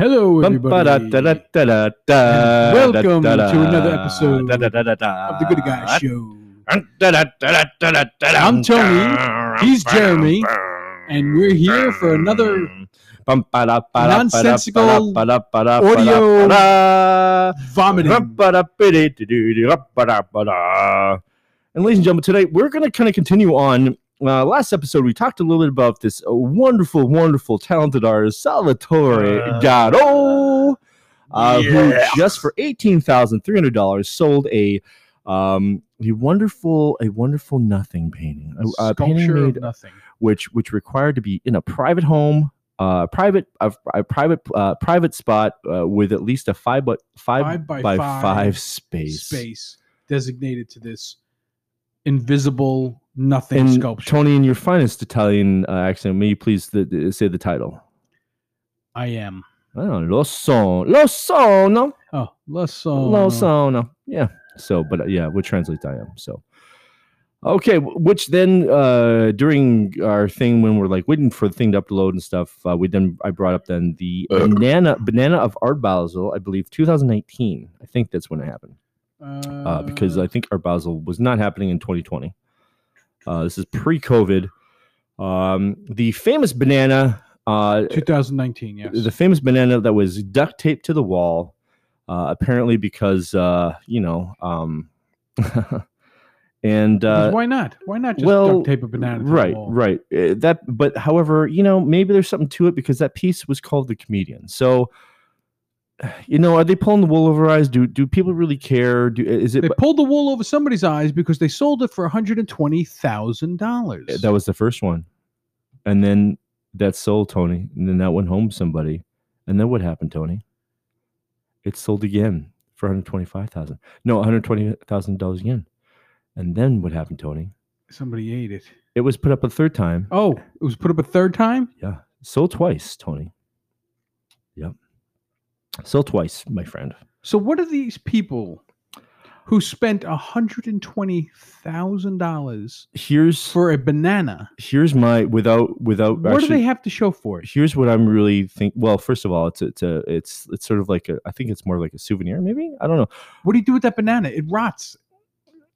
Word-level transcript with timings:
Hello, 0.00 0.40
everybody. 0.40 0.88
And 0.88 1.12
welcome 2.72 3.22
to 3.22 3.32
another 3.68 3.92
episode 4.00 4.50
of 4.50 4.60
the 4.60 5.44
Good 5.46 5.60
Guy 5.62 5.98
Show. 5.98 6.36
I'm 8.34 8.62
Tony. 8.62 9.16
He's 9.60 9.84
Jeremy. 9.84 10.42
And 11.10 11.34
we're 11.34 11.52
here 11.52 11.92
for 11.92 12.14
another 12.14 12.66
nonsensical 13.94 15.12
audio 15.18 16.48
vomiting. 17.74 18.10
And 21.74 21.84
ladies 21.84 21.98
and 21.98 22.04
gentlemen, 22.06 22.22
today 22.22 22.46
we're 22.46 22.70
going 22.70 22.84
to 22.84 22.90
kind 22.90 23.06
of 23.06 23.14
continue 23.14 23.54
on. 23.54 23.98
Uh, 24.22 24.44
last 24.44 24.72
episode, 24.72 25.04
we 25.04 25.14
talked 25.14 25.40
a 25.40 25.42
little 25.42 25.64
bit 25.64 25.70
about 25.70 26.00
this 26.00 26.22
wonderful, 26.26 27.08
wonderful, 27.08 27.58
talented 27.58 28.04
artist, 28.04 28.42
Salvatore 28.42 29.40
Uh, 29.42 29.60
Gatto, 29.60 30.78
uh, 31.30 31.62
who 31.62 31.94
just 32.16 32.38
for 32.38 32.52
eighteen 32.58 33.00
thousand 33.00 33.44
three 33.44 33.54
hundred 33.56 33.72
dollars 33.72 34.10
sold 34.10 34.46
a 34.48 34.80
um, 35.24 35.82
a 36.04 36.12
wonderful, 36.12 36.98
a 37.00 37.08
wonderful 37.08 37.58
nothing 37.58 38.10
painting, 38.10 38.54
a, 38.58 38.90
a 38.90 38.94
painting 38.94 39.24
Sculpture 39.24 39.46
made 39.46 39.56
of 39.56 39.62
nothing. 39.62 39.92
which 40.18 40.52
which 40.52 40.72
required 40.72 41.14
to 41.14 41.22
be 41.22 41.40
in 41.46 41.54
a 41.54 41.62
private 41.62 42.04
home, 42.04 42.50
uh, 42.78 43.06
private 43.06 43.46
a, 43.60 43.72
a 43.94 44.04
private 44.04 44.40
uh, 44.54 44.74
private 44.76 45.14
spot 45.14 45.54
uh, 45.72 45.88
with 45.88 46.12
at 46.12 46.22
least 46.22 46.48
a 46.48 46.52
five 46.54 46.84
but 46.84 47.00
five, 47.16 47.44
Five 47.44 47.66
by 47.66 47.80
by 47.80 47.96
five 47.96 48.22
five 48.22 48.58
space. 48.58 49.22
Space 49.22 49.78
designated 50.08 50.68
to 50.70 50.80
this 50.80 51.16
invisible 52.04 53.00
nothing 53.20 53.58
And 53.60 53.74
sculpture. 53.74 54.10
Tony, 54.10 54.34
in 54.34 54.42
your 54.44 54.54
finest 54.54 55.02
Italian 55.02 55.64
uh, 55.68 55.72
accent, 55.90 56.16
may 56.16 56.28
you 56.28 56.36
please 56.36 56.66
the, 56.68 56.84
the- 56.84 57.12
say 57.12 57.28
the 57.28 57.38
title? 57.38 57.80
I 58.94 59.06
am. 59.06 59.44
Oh, 59.76 60.00
Io 60.02 60.22
sono, 60.24 60.84
Io 60.90 61.06
sono, 61.06 61.92
Oh, 62.12 62.28
let's 62.48 62.84
uh, 62.84 62.90
Io 63.10 63.28
sono. 63.28 63.90
Yeah. 64.06 64.28
So, 64.56 64.82
but 64.82 65.02
uh, 65.02 65.04
yeah, 65.04 65.28
we'll 65.28 65.44
translate 65.44 65.84
I 65.84 65.92
am. 65.92 66.08
So, 66.16 66.42
okay. 67.46 67.78
Which 67.78 68.26
then, 68.28 68.68
uh, 68.68 69.30
during 69.36 69.94
our 70.02 70.28
thing 70.28 70.60
when 70.62 70.76
we're 70.76 70.88
like 70.88 71.06
waiting 71.06 71.30
for 71.30 71.46
the 71.48 71.54
thing 71.54 71.70
to 71.72 71.80
upload 71.82 72.10
and 72.10 72.22
stuff, 72.22 72.58
uh, 72.66 72.76
we 72.76 72.88
then 72.88 73.16
I 73.24 73.30
brought 73.30 73.54
up 73.54 73.66
then 73.66 73.94
the 73.98 74.26
banana 74.28 74.96
banana 74.98 75.36
of 75.36 75.56
Art 75.62 75.80
Basel, 75.80 76.32
I 76.34 76.38
believe 76.38 76.68
2019. 76.70 77.68
I 77.80 77.86
think 77.86 78.10
that's 78.10 78.28
when 78.28 78.40
it 78.40 78.46
happened. 78.46 78.74
uh, 79.22 79.82
because 79.82 80.18
I 80.18 80.26
think 80.26 80.48
Art 80.50 80.64
Basel 80.64 81.00
was 81.00 81.20
not 81.20 81.38
happening 81.38 81.68
in 81.70 81.78
2020. 81.78 82.34
Uh, 83.26 83.44
this 83.44 83.58
is 83.58 83.64
pre-COVID. 83.66 84.48
Um, 85.18 85.76
the 85.88 86.12
famous 86.12 86.52
banana, 86.52 87.22
uh, 87.46 87.82
2019. 87.82 88.78
Yes. 88.78 88.90
the 89.04 89.10
famous 89.10 89.40
banana 89.40 89.80
that 89.80 89.92
was 89.92 90.22
duct 90.22 90.58
taped 90.58 90.84
to 90.86 90.92
the 90.92 91.02
wall, 91.02 91.54
uh, 92.08 92.26
apparently 92.30 92.76
because 92.76 93.34
uh, 93.34 93.74
you 93.86 94.00
know, 94.00 94.34
um, 94.40 94.88
and 96.62 97.04
uh, 97.04 97.30
why 97.30 97.44
not? 97.44 97.76
Why 97.84 97.98
not 97.98 98.16
just 98.16 98.26
well, 98.26 98.56
duct 98.56 98.66
tape 98.66 98.82
a 98.82 98.88
banana? 98.88 99.18
to 99.18 99.24
the 99.24 99.30
right, 99.30 99.54
wall? 99.54 99.70
right. 99.70 100.00
Uh, 100.12 100.34
that, 100.38 100.60
but 100.66 100.96
however, 100.96 101.46
you 101.46 101.62
know, 101.62 101.80
maybe 101.80 102.12
there's 102.14 102.28
something 102.28 102.48
to 102.50 102.66
it 102.66 102.74
because 102.74 102.98
that 102.98 103.14
piece 103.14 103.46
was 103.46 103.60
called 103.60 103.88
the 103.88 103.96
comedian. 103.96 104.48
So. 104.48 104.90
You 106.26 106.38
know, 106.38 106.56
are 106.56 106.64
they 106.64 106.76
pulling 106.76 107.02
the 107.02 107.06
wool 107.06 107.26
over 107.26 107.48
eyes? 107.50 107.68
Do 107.68 107.86
do 107.86 108.06
people 108.06 108.32
really 108.32 108.56
care? 108.56 109.10
Do 109.10 109.22
is 109.22 109.54
it 109.54 109.60
They 109.60 109.68
pulled 109.76 109.98
the 109.98 110.02
wool 110.02 110.30
over 110.30 110.42
somebody's 110.42 110.82
eyes 110.82 111.12
because 111.12 111.38
they 111.38 111.48
sold 111.48 111.82
it 111.82 111.90
for 111.90 112.04
120 112.04 112.84
thousand 112.84 113.58
dollars. 113.58 114.06
That 114.22 114.32
was 114.32 114.46
the 114.46 114.54
first 114.54 114.82
one. 114.82 115.04
And 115.84 116.02
then 116.02 116.38
that 116.74 116.96
sold 116.96 117.28
Tony. 117.28 117.68
And 117.76 117.88
then 117.88 117.98
that 117.98 118.12
went 118.12 118.28
home 118.28 118.48
to 118.48 118.54
somebody. 118.54 119.02
And 119.46 119.58
then 119.58 119.68
what 119.68 119.80
happened, 119.80 120.12
Tony? 120.12 120.44
It 121.64 121.76
sold 121.76 122.04
again 122.04 122.50
for 122.74 122.86
125,000. 122.86 123.78
No, 124.04 124.22
$120,000 124.22 125.40
again. 125.40 125.66
And 126.36 126.54
then 126.54 126.80
what 126.80 126.92
happened, 126.92 127.18
Tony? 127.18 127.50
Somebody 127.90 128.32
ate 128.32 128.52
it. 128.52 128.64
It 128.94 129.00
was 129.00 129.16
put 129.16 129.32
up 129.32 129.44
a 129.44 129.50
third 129.50 129.74
time. 129.74 130.06
Oh, 130.10 130.32
it 130.32 130.64
was 130.64 130.76
put 130.76 130.90
up 130.90 130.98
a 130.98 131.02
third 131.02 131.34
time. 131.34 131.68
Yeah. 131.82 131.96
Sold 132.22 132.52
twice, 132.52 132.96
Tony. 132.96 133.32
Sold 135.84 136.08
twice, 136.08 136.44
my 136.48 136.64
friend. 136.64 136.94
So 137.22 137.38
what 137.38 137.60
are 137.60 137.64
these 137.66 137.96
people 137.98 138.62
who 139.44 139.60
spent 139.60 140.04
120 140.04 141.30
thousand 141.34 142.18
dollars 142.18 142.86
Here's 142.92 143.46
for 143.48 143.72
a 143.72 143.78
banana? 143.78 144.48
here's 144.58 144.94
my 144.94 145.24
without 145.24 145.80
without 145.80 146.20
What 146.20 146.40
do 146.40 146.46
they 146.48 146.62
have 146.62 146.80
to 146.82 146.90
show 146.90 147.10
for 147.10 147.40
it? 147.40 147.48
here's 147.52 147.74
what 147.76 147.88
I'm 147.88 148.06
really 148.08 148.46
think. 148.46 148.74
Well, 148.76 148.98
first 148.98 149.24
of 149.24 149.32
all, 149.32 149.46
it's 149.48 149.62
it's 149.62 149.82
a, 149.82 149.98
it's 150.12 150.46
it's 150.52 150.66
sort 150.66 150.80
of 150.80 150.88
like 150.88 151.08
a. 151.08 151.18
I 151.24 151.30
think 151.32 151.50
it's 151.50 151.66
more 151.66 151.78
like 151.80 151.94
a 151.94 151.98
souvenir. 151.98 152.40
Maybe 152.40 152.72
I 152.80 152.86
don't 152.86 152.96
know. 152.96 153.08
What 153.44 153.52
do 153.52 153.58
you 153.58 153.64
do 153.64 153.72
with 153.72 153.82
that 153.82 153.96
banana? 153.96 154.28
It 154.28 154.44
rots. 154.48 154.96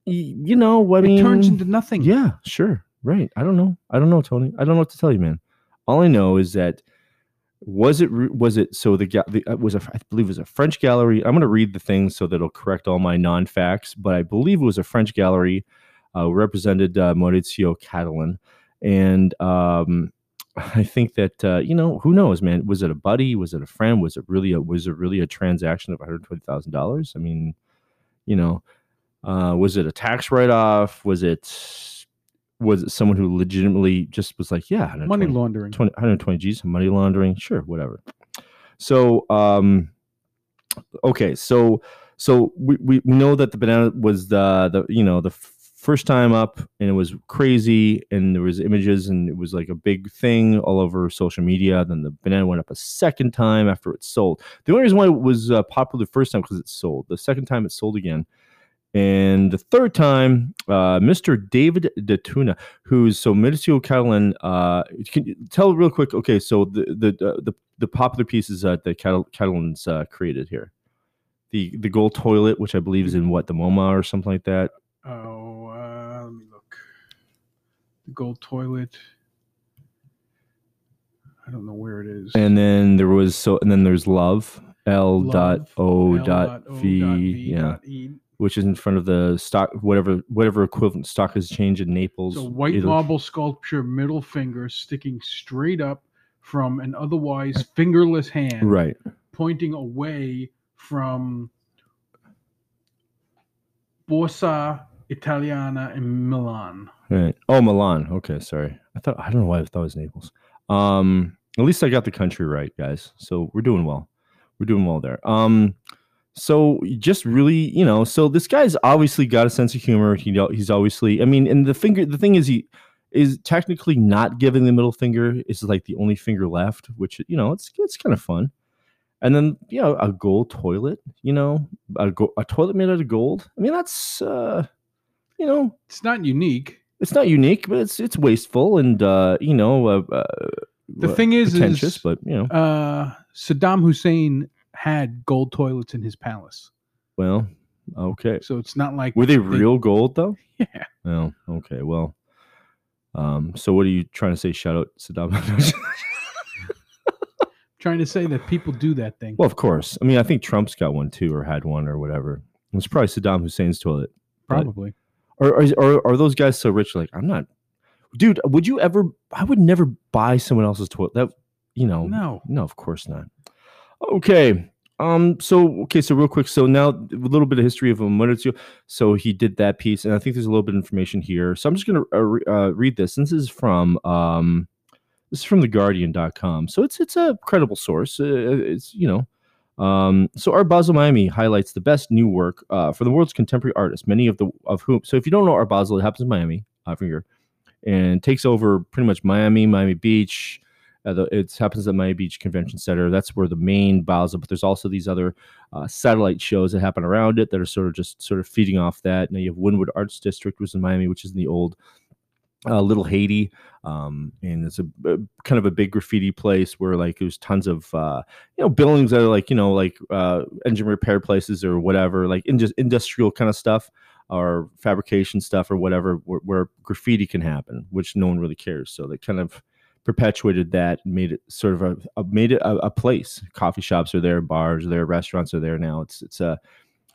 Y- 0.06 0.34
You 0.44 0.56
know, 0.56 0.94
I 0.96 1.00
mean, 1.00 1.18
it 1.18 1.22
turns 1.22 1.48
into 1.48 1.64
nothing. 1.64 2.02
Yeah, 2.02 2.32
sure, 2.44 2.84
right. 3.02 3.30
I 3.36 3.42
don't 3.42 3.56
know. 3.56 3.76
I 3.90 3.98
don't 3.98 4.10
know, 4.10 4.22
Tony. 4.22 4.52
I 4.58 4.64
don't 4.64 4.74
know 4.74 4.80
what 4.80 4.90
to 4.90 4.98
tell 4.98 5.12
you, 5.12 5.18
man. 5.18 5.40
All 5.86 6.02
I 6.02 6.08
know 6.08 6.36
is 6.36 6.52
that 6.54 6.82
was 7.66 8.00
it 8.00 8.10
was 8.10 8.56
it 8.56 8.74
so 8.74 8.96
the, 8.96 9.06
the 9.28 9.44
uh, 9.46 9.56
was 9.56 9.74
a 9.74 9.80
I 9.92 9.98
believe 10.10 10.26
it 10.26 10.28
was 10.28 10.38
a 10.38 10.44
French 10.44 10.80
gallery. 10.80 11.24
I'm 11.24 11.32
going 11.32 11.40
to 11.40 11.46
read 11.46 11.72
the 11.72 11.80
thing 11.80 12.10
so 12.10 12.26
that 12.26 12.36
it'll 12.36 12.50
correct 12.50 12.86
all 12.86 12.98
my 12.98 13.16
non 13.16 13.46
facts, 13.46 13.94
but 13.94 14.14
I 14.14 14.22
believe 14.22 14.60
it 14.60 14.64
was 14.64 14.78
a 14.78 14.84
French 14.84 15.14
gallery 15.14 15.64
uh, 16.14 16.32
represented 16.32 16.98
uh, 16.98 17.14
Maurizio 17.14 17.74
Cattelan, 17.80 18.38
and 18.82 19.34
um, 19.40 20.12
I 20.56 20.84
think 20.84 21.14
that 21.14 21.44
uh, 21.44 21.58
you 21.58 21.74
know 21.74 21.98
who 22.00 22.12
knows, 22.12 22.42
man. 22.42 22.66
Was 22.66 22.82
it 22.82 22.90
a 22.90 22.94
buddy? 22.94 23.34
Was 23.34 23.54
it 23.54 23.62
a 23.62 23.66
friend? 23.66 24.02
Was 24.02 24.16
it 24.16 24.24
really 24.26 24.52
a 24.52 24.60
was 24.60 24.86
it 24.86 24.96
really 24.96 25.20
a 25.20 25.26
transaction 25.26 25.92
of 25.94 26.00
120 26.00 26.40
thousand 26.44 26.72
dollars? 26.72 27.14
I 27.16 27.18
mean, 27.18 27.54
you 28.26 28.36
know, 28.36 28.62
uh, 29.22 29.54
was 29.56 29.76
it 29.76 29.86
a 29.86 29.92
tax 29.92 30.30
write 30.30 30.50
off? 30.50 31.04
Was 31.04 31.22
it 31.22 32.03
was 32.64 32.82
it 32.82 32.90
someone 32.90 33.16
who 33.16 33.36
legitimately 33.36 34.06
just 34.06 34.36
was 34.38 34.50
like, 34.50 34.70
yeah, 34.70 34.94
Money 34.96 35.26
laundering. 35.26 35.72
20, 35.72 35.92
120 35.92 36.38
G's, 36.38 36.64
money 36.64 36.88
laundering, 36.88 37.36
sure, 37.36 37.60
whatever. 37.62 38.02
So, 38.78 39.26
um, 39.30 39.90
okay, 41.04 41.34
so 41.34 41.82
so 42.16 42.52
we, 42.56 42.76
we 42.80 43.00
we 43.04 43.14
know 43.14 43.34
that 43.36 43.52
the 43.52 43.58
banana 43.58 43.90
was 43.90 44.28
the 44.28 44.70
the 44.72 44.86
you 44.92 45.04
know 45.04 45.20
the 45.20 45.30
first 45.30 46.06
time 46.06 46.32
up 46.32 46.60
and 46.80 46.88
it 46.88 46.92
was 46.92 47.14
crazy 47.26 48.00
and 48.10 48.34
there 48.34 48.40
was 48.40 48.58
images 48.58 49.08
and 49.08 49.28
it 49.28 49.36
was 49.36 49.52
like 49.52 49.68
a 49.68 49.74
big 49.74 50.10
thing 50.10 50.58
all 50.60 50.80
over 50.80 51.10
social 51.10 51.44
media 51.44 51.84
then 51.84 52.02
the 52.02 52.10
banana 52.22 52.46
went 52.46 52.58
up 52.58 52.70
a 52.70 52.74
second 52.74 53.32
time 53.32 53.68
after 53.68 53.92
it 53.92 54.02
sold 54.02 54.40
the 54.64 54.72
only 54.72 54.82
reason 54.82 54.96
why 54.96 55.04
it 55.04 55.20
was 55.20 55.50
uh, 55.50 55.62
popular 55.64 56.02
the 56.02 56.10
first 56.10 56.32
time 56.32 56.40
because 56.40 56.58
it 56.58 56.66
sold 56.66 57.04
the 57.10 57.18
second 57.18 57.44
time 57.44 57.66
it 57.66 57.70
sold 57.70 57.96
again 57.96 58.24
and 58.94 59.50
the 59.50 59.58
third 59.58 59.92
time, 59.92 60.54
uh, 60.68 61.00
Mr. 61.00 61.50
David 61.50 61.90
Datuna, 61.98 62.56
who's 62.82 63.18
so 63.18 63.34
Maurizio 63.34 63.82
Cattelan, 63.82 64.34
uh, 64.40 64.84
can 65.06 65.24
you 65.24 65.34
tell 65.50 65.74
real 65.74 65.90
quick? 65.90 66.14
Okay, 66.14 66.38
so 66.38 66.64
the 66.64 66.84
the 66.86 67.12
the, 67.12 67.42
the, 67.42 67.52
the 67.78 67.88
popular 67.88 68.24
pieces 68.24 68.60
that 68.62 68.84
the 68.84 68.94
Catal- 68.94 69.28
Cattelans 69.32 69.88
uh, 69.88 70.04
created 70.04 70.48
here, 70.48 70.70
the 71.50 71.76
the 71.78 71.88
gold 71.88 72.14
toilet, 72.14 72.60
which 72.60 72.76
I 72.76 72.80
believe 72.80 73.06
is 73.06 73.14
in 73.14 73.30
what 73.30 73.48
the 73.48 73.54
MoMA 73.54 73.98
or 73.98 74.04
something 74.04 74.30
like 74.30 74.44
that. 74.44 74.70
Oh, 75.04 75.66
uh, 75.66 76.22
let 76.24 76.32
me 76.32 76.44
look. 76.52 76.76
The 78.06 78.12
gold 78.12 78.40
toilet. 78.40 78.96
I 81.46 81.50
don't 81.50 81.66
know 81.66 81.74
where 81.74 82.00
it 82.00 82.06
is. 82.06 82.30
And 82.34 82.56
then 82.56 82.96
there 82.96 83.08
was 83.08 83.36
so, 83.36 83.58
and 83.60 83.70
then 83.70 83.84
there's 83.84 84.06
love, 84.06 84.62
L 84.86 85.22
dot 85.22 85.58
Love, 85.58 85.72
O 85.76 86.16
L 86.16 86.24
dot 86.24 86.62
v, 86.70 87.00
dot 87.00 87.18
yeah, 87.18 87.60
dot 87.60 87.84
E. 87.84 88.14
which 88.38 88.58
is 88.58 88.64
in 88.64 88.74
front 88.74 88.98
of 88.98 89.04
the 89.04 89.36
stock, 89.38 89.70
whatever 89.80 90.20
whatever 90.28 90.62
equivalent 90.62 91.06
stock 91.06 91.34
has 91.34 91.48
changed 91.48 91.80
in 91.80 91.92
Naples. 91.92 92.36
A 92.36 92.42
white 92.42 92.74
Italy. 92.74 92.90
marble 92.90 93.18
sculpture, 93.18 93.82
middle 93.82 94.22
finger 94.22 94.68
sticking 94.68 95.20
straight 95.20 95.80
up 95.80 96.04
from 96.40 96.80
an 96.80 96.94
otherwise 96.94 97.64
fingerless 97.74 98.28
hand, 98.28 98.70
right? 98.70 98.96
pointing 99.32 99.72
away 99.72 100.50
from 100.76 101.50
Borsa 104.08 104.84
Italiana 105.08 105.92
in 105.96 106.28
Milan. 106.28 106.90
Right. 107.10 107.36
Oh, 107.48 107.60
Milan. 107.60 108.08
Okay, 108.10 108.40
sorry. 108.40 108.78
I 108.96 109.00
thought 109.00 109.18
I 109.18 109.30
don't 109.30 109.42
know 109.42 109.46
why 109.46 109.60
I 109.60 109.64
thought 109.64 109.80
it 109.80 109.82
was 109.82 109.96
Naples. 109.96 110.32
Um, 110.68 111.36
at 111.58 111.64
least 111.64 111.82
I 111.84 111.88
got 111.88 112.04
the 112.04 112.10
country 112.10 112.46
right, 112.46 112.72
guys. 112.76 113.12
So 113.16 113.50
we're 113.54 113.62
doing 113.62 113.84
well. 113.84 114.08
We're 114.58 114.66
doing 114.66 114.86
well 114.86 115.00
there. 115.00 115.26
Um, 115.28 115.74
so 116.36 116.80
just 116.98 117.24
really, 117.24 117.70
you 117.76 117.84
know, 117.84 118.04
so 118.04 118.28
this 118.28 118.46
guy's 118.48 118.76
obviously 118.82 119.26
got 119.26 119.46
a 119.46 119.50
sense 119.50 119.74
of 119.74 119.82
humor. 119.82 120.14
He 120.16 120.30
know- 120.30 120.48
he's 120.48 120.70
obviously, 120.70 121.22
I 121.22 121.24
mean, 121.24 121.46
and 121.46 121.66
the 121.66 121.74
finger, 121.74 122.04
the 122.04 122.18
thing 122.18 122.34
is, 122.34 122.46
he 122.46 122.66
is 123.12 123.38
technically 123.44 123.94
not 123.96 124.38
giving 124.38 124.64
the 124.64 124.72
middle 124.72 124.90
finger. 124.92 125.40
Is 125.46 125.62
like 125.62 125.84
the 125.84 125.94
only 125.96 126.16
finger 126.16 126.48
left, 126.48 126.86
which 126.96 127.20
you 127.28 127.36
know, 127.36 127.52
it's 127.52 127.70
it's 127.78 127.96
kind 127.96 128.12
of 128.12 128.20
fun. 128.20 128.50
And 129.22 129.34
then 129.34 129.56
you 129.68 129.80
know, 129.80 129.96
a 129.96 130.12
gold 130.12 130.50
toilet. 130.50 130.98
You 131.22 131.32
know, 131.32 131.68
a, 131.96 132.10
go- 132.10 132.32
a 132.36 132.44
toilet 132.44 132.74
made 132.76 132.88
out 132.90 133.00
of 133.00 133.08
gold. 133.08 133.48
I 133.56 133.60
mean, 133.60 133.72
that's 133.72 134.20
uh, 134.20 134.66
you 135.38 135.46
know, 135.46 135.76
It's 135.88 136.02
not 136.02 136.24
unique. 136.24 136.80
it's 137.00 137.12
not 137.14 137.28
unique, 137.28 137.68
but 137.68 137.78
it's 137.78 138.00
it's 138.00 138.18
wasteful 138.18 138.78
and 138.78 139.00
uh, 139.02 139.38
you 139.40 139.54
know 139.54 139.86
uh, 139.86 140.02
uh, 140.12 140.24
The 140.88 141.10
uh, 141.10 141.14
thing 141.14 141.32
is, 141.32 141.54
is 141.54 141.98
but 141.98 142.18
you 142.26 142.34
know, 142.34 142.44
uh, 142.46 143.14
Saddam 143.34 143.80
Hussein 143.82 144.48
had 144.74 145.24
gold 145.24 145.52
toilets 145.52 145.94
in 145.94 146.02
his 146.02 146.16
palace, 146.16 146.70
Well, 147.16 147.46
okay. 147.96 148.40
so 148.42 148.58
it's 148.58 148.76
not 148.76 148.94
like 148.94 149.14
Were 149.16 149.26
they 149.26 149.38
real 149.38 149.78
gold 149.78 150.14
though? 150.14 150.36
Yeah. 150.58 150.84
Oh, 151.04 151.32
okay. 151.48 151.82
Well, 151.82 152.14
um, 153.16 153.54
so 153.56 153.72
what 153.72 153.86
are 153.86 153.90
you 153.90 154.04
trying 154.04 154.32
to 154.32 154.36
say? 154.36 154.52
Shout 154.52 154.76
out 154.76 154.88
Saddam. 155.00 155.32
trying 157.78 157.98
to 157.98 158.06
say 158.06 158.26
that 158.26 158.46
people 158.46 158.72
do 158.72 158.94
that 158.94 159.18
thing. 159.18 159.34
well, 159.38 159.46
of 159.46 159.56
course. 159.56 159.98
I 160.00 160.04
mean, 160.04 160.16
I 160.18 160.22
think 160.22 160.42
Trump's 160.42 160.74
got 160.74 160.94
one 160.94 161.10
too, 161.10 161.34
or 161.34 161.42
had 161.44 161.64
one, 161.64 161.88
or 161.88 161.98
whatever. 161.98 162.40
It's 162.72 162.86
probably 162.86 163.08
Saddam 163.08 163.42
Hussein's 163.42 163.78
toilet. 163.78 164.10
Probably. 164.48 164.94
Or 165.38 165.60
are, 165.60 165.64
are, 165.78 166.06
are 166.08 166.16
those 166.16 166.34
guys 166.34 166.58
so 166.58 166.70
rich? 166.70 166.94
Like, 166.94 167.10
I'm 167.12 167.26
not, 167.26 167.46
dude. 168.16 168.40
Would 168.44 168.66
you 168.66 168.80
ever? 168.80 169.04
I 169.32 169.44
would 169.44 169.58
never 169.58 169.86
buy 170.12 170.36
someone 170.36 170.64
else's 170.66 170.88
toilet. 170.88 171.14
That 171.14 171.30
you 171.74 171.86
know, 171.86 172.06
No. 172.06 172.40
no, 172.46 172.62
of 172.62 172.76
course 172.76 173.08
not. 173.08 173.24
Okay. 174.12 174.70
Um. 175.00 175.38
So 175.40 175.82
okay. 175.82 176.00
So 176.00 176.14
real 176.14 176.28
quick. 176.28 176.48
So 176.48 176.66
now 176.66 176.90
a 176.90 177.08
little 177.10 177.46
bit 177.46 177.58
of 177.58 177.64
history 177.64 177.90
of 177.90 177.98
Maurizio. 177.98 178.56
So 178.86 179.14
he 179.14 179.32
did 179.32 179.56
that 179.56 179.78
piece, 179.78 180.04
and 180.04 180.14
I 180.14 180.18
think 180.18 180.34
there's 180.34 180.46
a 180.46 180.50
little 180.50 180.62
bit 180.62 180.74
of 180.74 180.80
information 180.80 181.20
here. 181.20 181.56
So 181.56 181.68
I'm 181.68 181.74
just 181.74 181.86
gonna 181.86 182.02
uh, 182.12 182.50
uh, 182.50 182.68
read 182.70 182.96
this. 182.96 183.16
This 183.16 183.32
is 183.32 183.48
from 183.48 183.98
um, 184.04 184.68
this 185.30 185.40
is 185.40 185.44
from 185.44 185.60
the 185.60 185.68
Guardian.com. 185.68 186.68
So 186.68 186.82
it's 186.84 187.00
it's 187.00 187.16
a 187.16 187.36
credible 187.42 187.76
source. 187.76 188.20
Uh, 188.20 188.24
it's 188.24 188.94
you 188.94 189.08
know. 189.08 189.26
Um, 189.76 190.30
so 190.36 190.52
Art 190.52 190.68
Basel 190.68 190.94
Miami 190.94 191.26
highlights 191.26 191.72
the 191.72 191.80
best 191.80 192.12
new 192.12 192.28
work 192.28 192.64
uh, 192.70 192.92
for 192.92 193.02
the 193.02 193.10
world's 193.10 193.32
contemporary 193.32 193.74
artists, 193.74 194.06
many 194.06 194.28
of 194.28 194.36
the 194.36 194.48
of 194.66 194.82
whom. 194.82 195.00
So 195.04 195.16
if 195.16 195.26
you 195.26 195.32
don't 195.32 195.44
know 195.44 195.52
Art 195.52 195.68
Basel, 195.68 195.98
it 195.98 196.02
happens 196.02 196.20
in 196.20 196.28
Miami, 196.28 196.64
uh, 196.86 196.94
from 196.94 197.08
here, 197.08 197.24
and 197.84 198.22
takes 198.22 198.44
over 198.44 198.80
pretty 198.80 199.06
much 199.06 199.24
Miami, 199.24 199.66
Miami 199.66 199.94
Beach, 199.94 200.60
uh, 201.04 201.12
the, 201.12 201.22
it 201.36 201.54
happens 201.56 201.86
at 201.86 201.94
Miami 201.94 202.14
Beach 202.14 202.40
Convention 202.40 202.78
Center. 202.78 203.10
That's 203.10 203.36
where 203.36 203.48
the 203.48 203.56
main 203.56 204.02
Basel, 204.02 204.38
but 204.38 204.48
there's 204.48 204.62
also 204.62 204.88
these 204.88 205.08
other 205.08 205.34
uh, 205.72 205.86
satellite 205.86 206.40
shows 206.40 206.72
that 206.72 206.80
happen 206.80 207.04
around 207.04 207.38
it 207.38 207.50
that 207.50 207.60
are 207.60 207.66
sort 207.66 207.88
of 207.88 207.94
just 207.94 208.22
sort 208.22 208.40
of 208.40 208.48
feeding 208.48 208.78
off 208.78 209.02
that. 209.02 209.30
Now 209.30 209.38
you 209.38 209.50
have 209.50 209.58
Wynwood 209.58 209.88
Arts 209.94 210.18
District, 210.18 210.58
which 210.60 210.70
is 210.70 210.74
in 210.74 210.80
Miami, 210.80 211.08
which 211.08 211.24
is 211.24 211.32
in 211.32 211.36
the 211.36 211.46
old 211.46 211.76
uh, 212.66 212.80
Little 212.80 213.04
Haiti, 213.04 213.52
um, 213.84 214.32
and 214.42 214.64
it's 214.64 214.78
a, 214.78 214.86
a 215.04 215.18
kind 215.42 215.58
of 215.58 215.66
a 215.66 215.70
big 215.70 215.90
graffiti 215.90 216.32
place 216.32 216.74
where 216.80 216.96
like 216.96 217.18
there's 217.18 217.36
tons 217.38 217.66
of 217.66 217.92
uh, 217.92 218.22
you 218.56 218.64
know 218.64 218.70
buildings 218.70 219.10
that 219.10 219.20
are 219.20 219.28
like 219.28 219.50
you 219.50 219.56
know 219.56 219.72
like 219.72 219.98
uh, 220.10 220.44
engine 220.64 220.86
repair 220.86 221.20
places 221.20 221.64
or 221.64 221.78
whatever, 221.78 222.26
like 222.26 222.46
in 222.46 222.58
just 222.58 222.72
industrial 222.78 223.30
kind 223.30 223.50
of 223.50 223.56
stuff 223.56 223.90
or 224.30 224.70
fabrication 224.78 225.38
stuff 225.38 225.70
or 225.70 225.76
whatever, 225.76 226.14
where, 226.24 226.40
where 226.44 226.70
graffiti 226.82 227.26
can 227.26 227.42
happen, 227.42 227.86
which 227.90 228.16
no 228.16 228.26
one 228.26 228.38
really 228.38 228.54
cares. 228.54 228.90
So 228.90 229.06
they 229.06 229.18
kind 229.18 229.38
of 229.38 229.62
perpetuated 230.04 230.70
that 230.72 231.04
made 231.04 231.32
it 231.32 231.40
sort 231.48 231.74
of 231.74 231.82
a, 231.82 231.96
a 232.16 232.24
made 232.24 232.52
it 232.52 232.60
a, 232.62 232.76
a 232.76 232.90
place. 232.90 233.42
Coffee 233.54 233.80
shops 233.80 234.14
are 234.14 234.20
there, 234.20 234.40
bars 234.40 234.86
are 234.86 234.90
there, 234.90 235.06
restaurants 235.06 235.54
are 235.54 235.60
there 235.60 235.78
now. 235.78 236.00
It's 236.02 236.22
it's 236.22 236.40
a 236.40 236.58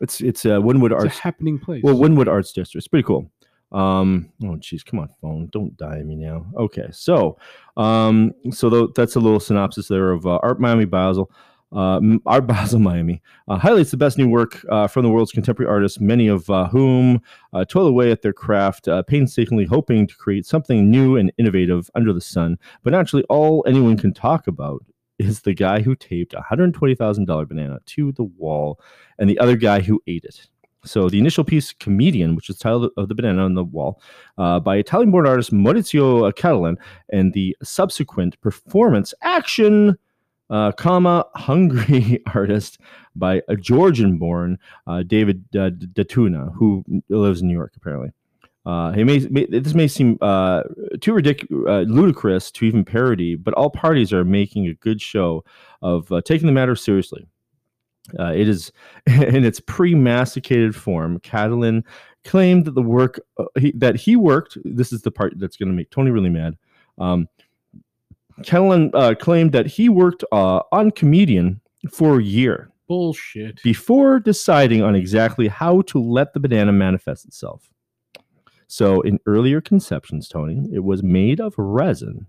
it's 0.02 0.22
it's 0.22 0.46
a 0.46 0.50
Wynwood 0.60 0.92
It's 0.94 1.04
Arts 1.04 1.18
a 1.20 1.22
happening 1.22 1.60
place. 1.60 1.84
well, 1.84 1.96
Wynwood 1.96 2.28
Arts 2.28 2.52
District. 2.52 2.82
It's 2.82 2.88
pretty 2.88 3.06
cool. 3.06 3.30
Um, 3.72 4.32
oh 4.44 4.56
geez, 4.56 4.84
come 4.84 5.00
on, 5.00 5.10
phone. 5.22 5.48
Don't 5.52 5.78
die 5.78 6.00
on 6.00 6.08
me 6.08 6.16
now. 6.16 6.46
Okay, 6.58 6.88
so 6.92 7.38
um, 7.78 8.34
so 8.50 8.70
tho- 8.70 8.92
that's 8.96 9.16
a 9.16 9.20
little 9.20 9.40
synopsis 9.40 9.88
there 9.88 10.12
of 10.12 10.26
uh, 10.26 10.40
Art 10.42 10.60
Miami 10.60 10.86
Basel. 10.86 11.30
Uh, 11.72 12.00
Art 12.26 12.48
Basel 12.48 12.80
Miami 12.80 13.22
uh, 13.48 13.58
highlights 13.58 13.92
the 13.92 13.98
best 13.98 14.18
new 14.18 14.28
work 14.28 14.66
uh, 14.70 14.88
from 14.88 15.04
the 15.04 15.10
world's 15.10 15.32
contemporary 15.32 15.72
artists, 15.72 16.00
many 16.00 16.28
of 16.28 16.50
uh, 16.50 16.68
whom 16.68 17.22
uh, 17.54 17.64
toil 17.66 17.86
away 17.86 18.12
at 18.12 18.22
their 18.22 18.34
craft, 18.34 18.88
uh, 18.88 19.04
painstakingly 19.04 19.66
hoping 19.66 20.08
to 20.08 20.16
create 20.16 20.46
something 20.46 20.90
new 20.90 21.16
and 21.16 21.32
innovative 21.38 21.90
under 21.94 22.12
the 22.12 22.22
sun. 22.22 22.58
But 22.84 22.94
naturally, 22.94 23.24
all 23.30 23.64
anyone 23.68 23.98
can 23.98 24.14
talk 24.14 24.48
about 24.48 24.84
is 25.20 25.42
the 25.42 25.54
guy 25.54 25.82
who 25.82 25.96
taped 25.96 26.34
a 26.34 26.42
$120,000 26.42 27.48
banana 27.48 27.80
to 27.86 28.12
the 28.14 28.24
wall 28.24 28.80
and 29.20 29.30
the 29.30 29.38
other 29.40 29.58
guy 29.58 29.82
who 29.82 30.02
ate 30.08 30.24
it. 30.24 30.48
So 30.86 31.10
the 31.10 31.20
initial 31.20 31.44
piece, 31.44 31.74
"Comedian," 31.74 32.36
which 32.36 32.50
is 32.50 32.58
titled 32.58 32.92
of 32.96 33.10
the 33.10 33.16
banana 33.16 33.44
on 33.44 33.54
the 33.54 33.66
wall, 33.66 34.02
uh, 34.38 34.62
by 34.62 34.78
Italian-born 34.78 35.28
artist 35.28 35.52
Maurizio 35.52 36.32
Cattelan, 36.34 36.78
and 37.12 37.34
the 37.34 37.56
subsequent 37.62 38.40
performance 38.40 39.14
action, 39.22 39.98
uh, 40.50 40.72
comma 40.74 41.26
hungry 41.36 42.22
artist 42.34 42.80
by 43.16 43.42
a 43.48 43.56
Georgian-born 43.56 44.58
uh, 44.88 45.04
David 45.04 45.44
uh, 45.56 45.70
Datuna, 45.70 46.54
who 46.54 46.84
lives 47.10 47.42
in 47.42 47.48
New 47.48 47.54
York 47.54 47.74
apparently. 47.76 48.12
Uh, 48.66 48.92
he 48.92 49.04
may, 49.04 49.20
may 49.32 49.46
this 49.46 49.74
may 49.74 49.88
seem 49.88 50.18
uh, 50.22 50.62
too 51.02 51.14
ridiculous, 51.14 51.66
uh, 51.68 51.80
ludicrous 51.92 52.52
to 52.52 52.66
even 52.66 52.84
parody, 52.84 53.36
but 53.36 53.54
all 53.56 53.70
parties 53.70 54.12
are 54.12 54.26
making 54.26 54.68
a 54.68 54.74
good 54.76 55.02
show 55.02 55.44
of 55.82 56.12
uh, 56.12 56.22
taking 56.22 56.46
the 56.46 56.54
matter 56.54 56.76
seriously. 56.76 57.26
Uh, 58.20 58.34
it 58.34 58.48
is 58.48 58.72
in 59.06 59.46
its 59.46 59.60
pre-masticated 59.60 60.76
form. 60.76 61.20
Cattelan 61.22 61.84
claimed 62.26 62.66
that 62.66 62.76
the 62.76 62.82
work 62.82 63.20
uh, 63.38 63.46
he, 63.58 63.72
that 63.72 63.96
he 63.96 64.16
worked. 64.16 64.58
This 64.66 64.92
is 64.92 65.02
the 65.02 65.12
part 65.12 65.34
that's 65.38 65.58
going 65.58 65.70
to 65.70 65.76
make 65.76 65.90
Tony 65.90 66.12
really 66.12 66.30
mad. 66.30 66.58
Um, 66.98 67.28
Cattelan 68.44 68.92
uh, 68.94 69.16
claimed 69.16 69.52
that 69.52 69.66
he 69.68 69.90
worked 69.90 70.24
uh, 70.32 70.62
on 70.72 70.92
comedian 70.92 71.62
for 71.92 72.20
a 72.20 72.24
year 72.24 72.72
Bullshit. 72.88 73.62
before 73.64 74.20
deciding 74.20 74.82
on 74.82 74.96
exactly 74.96 75.48
how 75.48 75.82
to 75.84 76.02
let 76.02 76.34
the 76.34 76.40
banana 76.40 76.72
manifest 76.72 77.26
itself. 77.26 77.70
So, 78.68 79.02
in 79.02 79.20
earlier 79.26 79.62
conceptions, 79.62 80.28
Tony, 80.28 80.68
it 80.72 80.84
was 80.84 81.02
made 81.02 81.40
of 81.42 81.54
resin. 81.58 82.28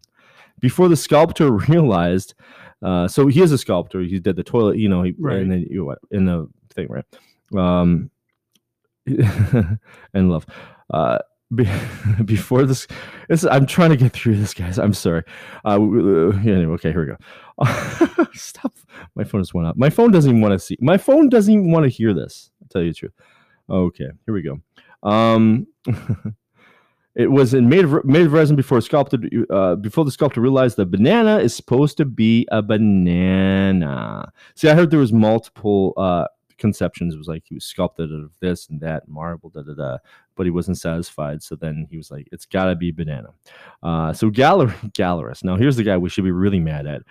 Before 0.60 0.88
the 0.88 0.96
sculptor 0.96 1.50
realized, 1.68 2.34
uh, 2.82 3.08
so 3.08 3.26
he 3.26 3.42
is 3.42 3.52
a 3.52 3.58
sculptor. 3.58 4.00
He 4.00 4.18
did 4.18 4.36
the 4.36 4.42
toilet, 4.44 4.78
you 4.78 4.88
know, 4.88 5.02
he, 5.02 5.14
Right. 5.18 5.38
and 5.38 5.50
then 5.52 5.66
you 5.68 5.94
in 6.10 6.24
the 6.24 6.48
thing, 6.72 6.88
right? 6.88 7.04
Um, 7.56 8.10
and 9.06 10.30
love. 10.30 10.46
Uh, 10.88 11.18
be, 11.54 11.68
before 12.24 12.64
this, 12.64 12.86
this, 13.28 13.44
I'm 13.44 13.66
trying 13.66 13.90
to 13.90 13.96
get 13.96 14.12
through 14.12 14.36
this, 14.36 14.54
guys. 14.54 14.78
I'm 14.78 14.94
sorry. 14.94 15.22
Uh, 15.64 15.76
anyway, 15.76 16.74
okay, 16.74 16.92
here 16.92 17.00
we 17.00 17.64
go. 17.64 18.26
Stop. 18.34 18.72
My 19.14 19.24
phone 19.24 19.42
just 19.42 19.54
went 19.54 19.68
up. 19.68 19.76
My 19.76 19.90
phone 19.90 20.10
doesn't 20.10 20.30
even 20.30 20.40
want 20.40 20.52
to 20.52 20.58
see. 20.58 20.76
My 20.80 20.96
phone 20.96 21.28
doesn't 21.28 21.52
even 21.52 21.70
want 21.70 21.84
to 21.84 21.88
hear 21.88 22.14
this. 22.14 22.50
I'll 22.62 22.68
tell 22.68 22.82
you 22.82 22.90
the 22.90 22.94
truth. 22.94 23.12
Okay, 23.68 24.08
here 24.26 24.34
we 24.34 24.42
go. 24.42 24.60
Um, 25.02 25.66
it 27.14 27.30
was 27.30 27.54
in 27.54 27.68
made 27.68 27.84
of 27.84 28.04
made 28.04 28.26
of 28.26 28.32
resin 28.32 28.56
before 28.56 28.80
sculpted. 28.80 29.32
Uh, 29.50 29.76
before 29.76 30.04
the 30.04 30.10
sculptor 30.10 30.40
realized 30.40 30.76
the 30.76 30.86
banana 30.86 31.38
is 31.38 31.54
supposed 31.54 31.96
to 31.98 32.04
be 32.04 32.46
a 32.50 32.62
banana. 32.62 34.32
See, 34.54 34.68
I 34.68 34.74
heard 34.74 34.90
there 34.90 34.98
was 34.98 35.12
multiple 35.12 35.94
uh, 35.96 36.26
conceptions. 36.60 37.16
Was 37.16 37.26
like 37.26 37.42
he 37.46 37.54
was 37.54 37.64
sculpted 37.64 38.10
out 38.12 38.24
of 38.24 38.30
this 38.40 38.68
and 38.68 38.80
that 38.80 39.08
marble, 39.08 39.50
da 39.50 39.62
da 39.62 39.74
da. 39.74 39.98
But 40.36 40.46
he 40.46 40.50
wasn't 40.50 40.78
satisfied. 40.78 41.42
So 41.42 41.56
then 41.56 41.88
he 41.90 41.96
was 41.96 42.10
like, 42.10 42.28
"It's 42.30 42.46
got 42.46 42.66
to 42.66 42.76
be 42.76 42.92
banana." 42.92 43.30
Uh, 43.82 44.12
so 44.12 44.30
Galler 44.30 44.70
Gallerist. 44.92 45.42
Now 45.42 45.56
here's 45.56 45.76
the 45.76 45.82
guy 45.82 45.96
we 45.96 46.08
should 46.08 46.24
be 46.24 46.30
really 46.30 46.60
mad 46.60 46.86
at. 46.86 47.02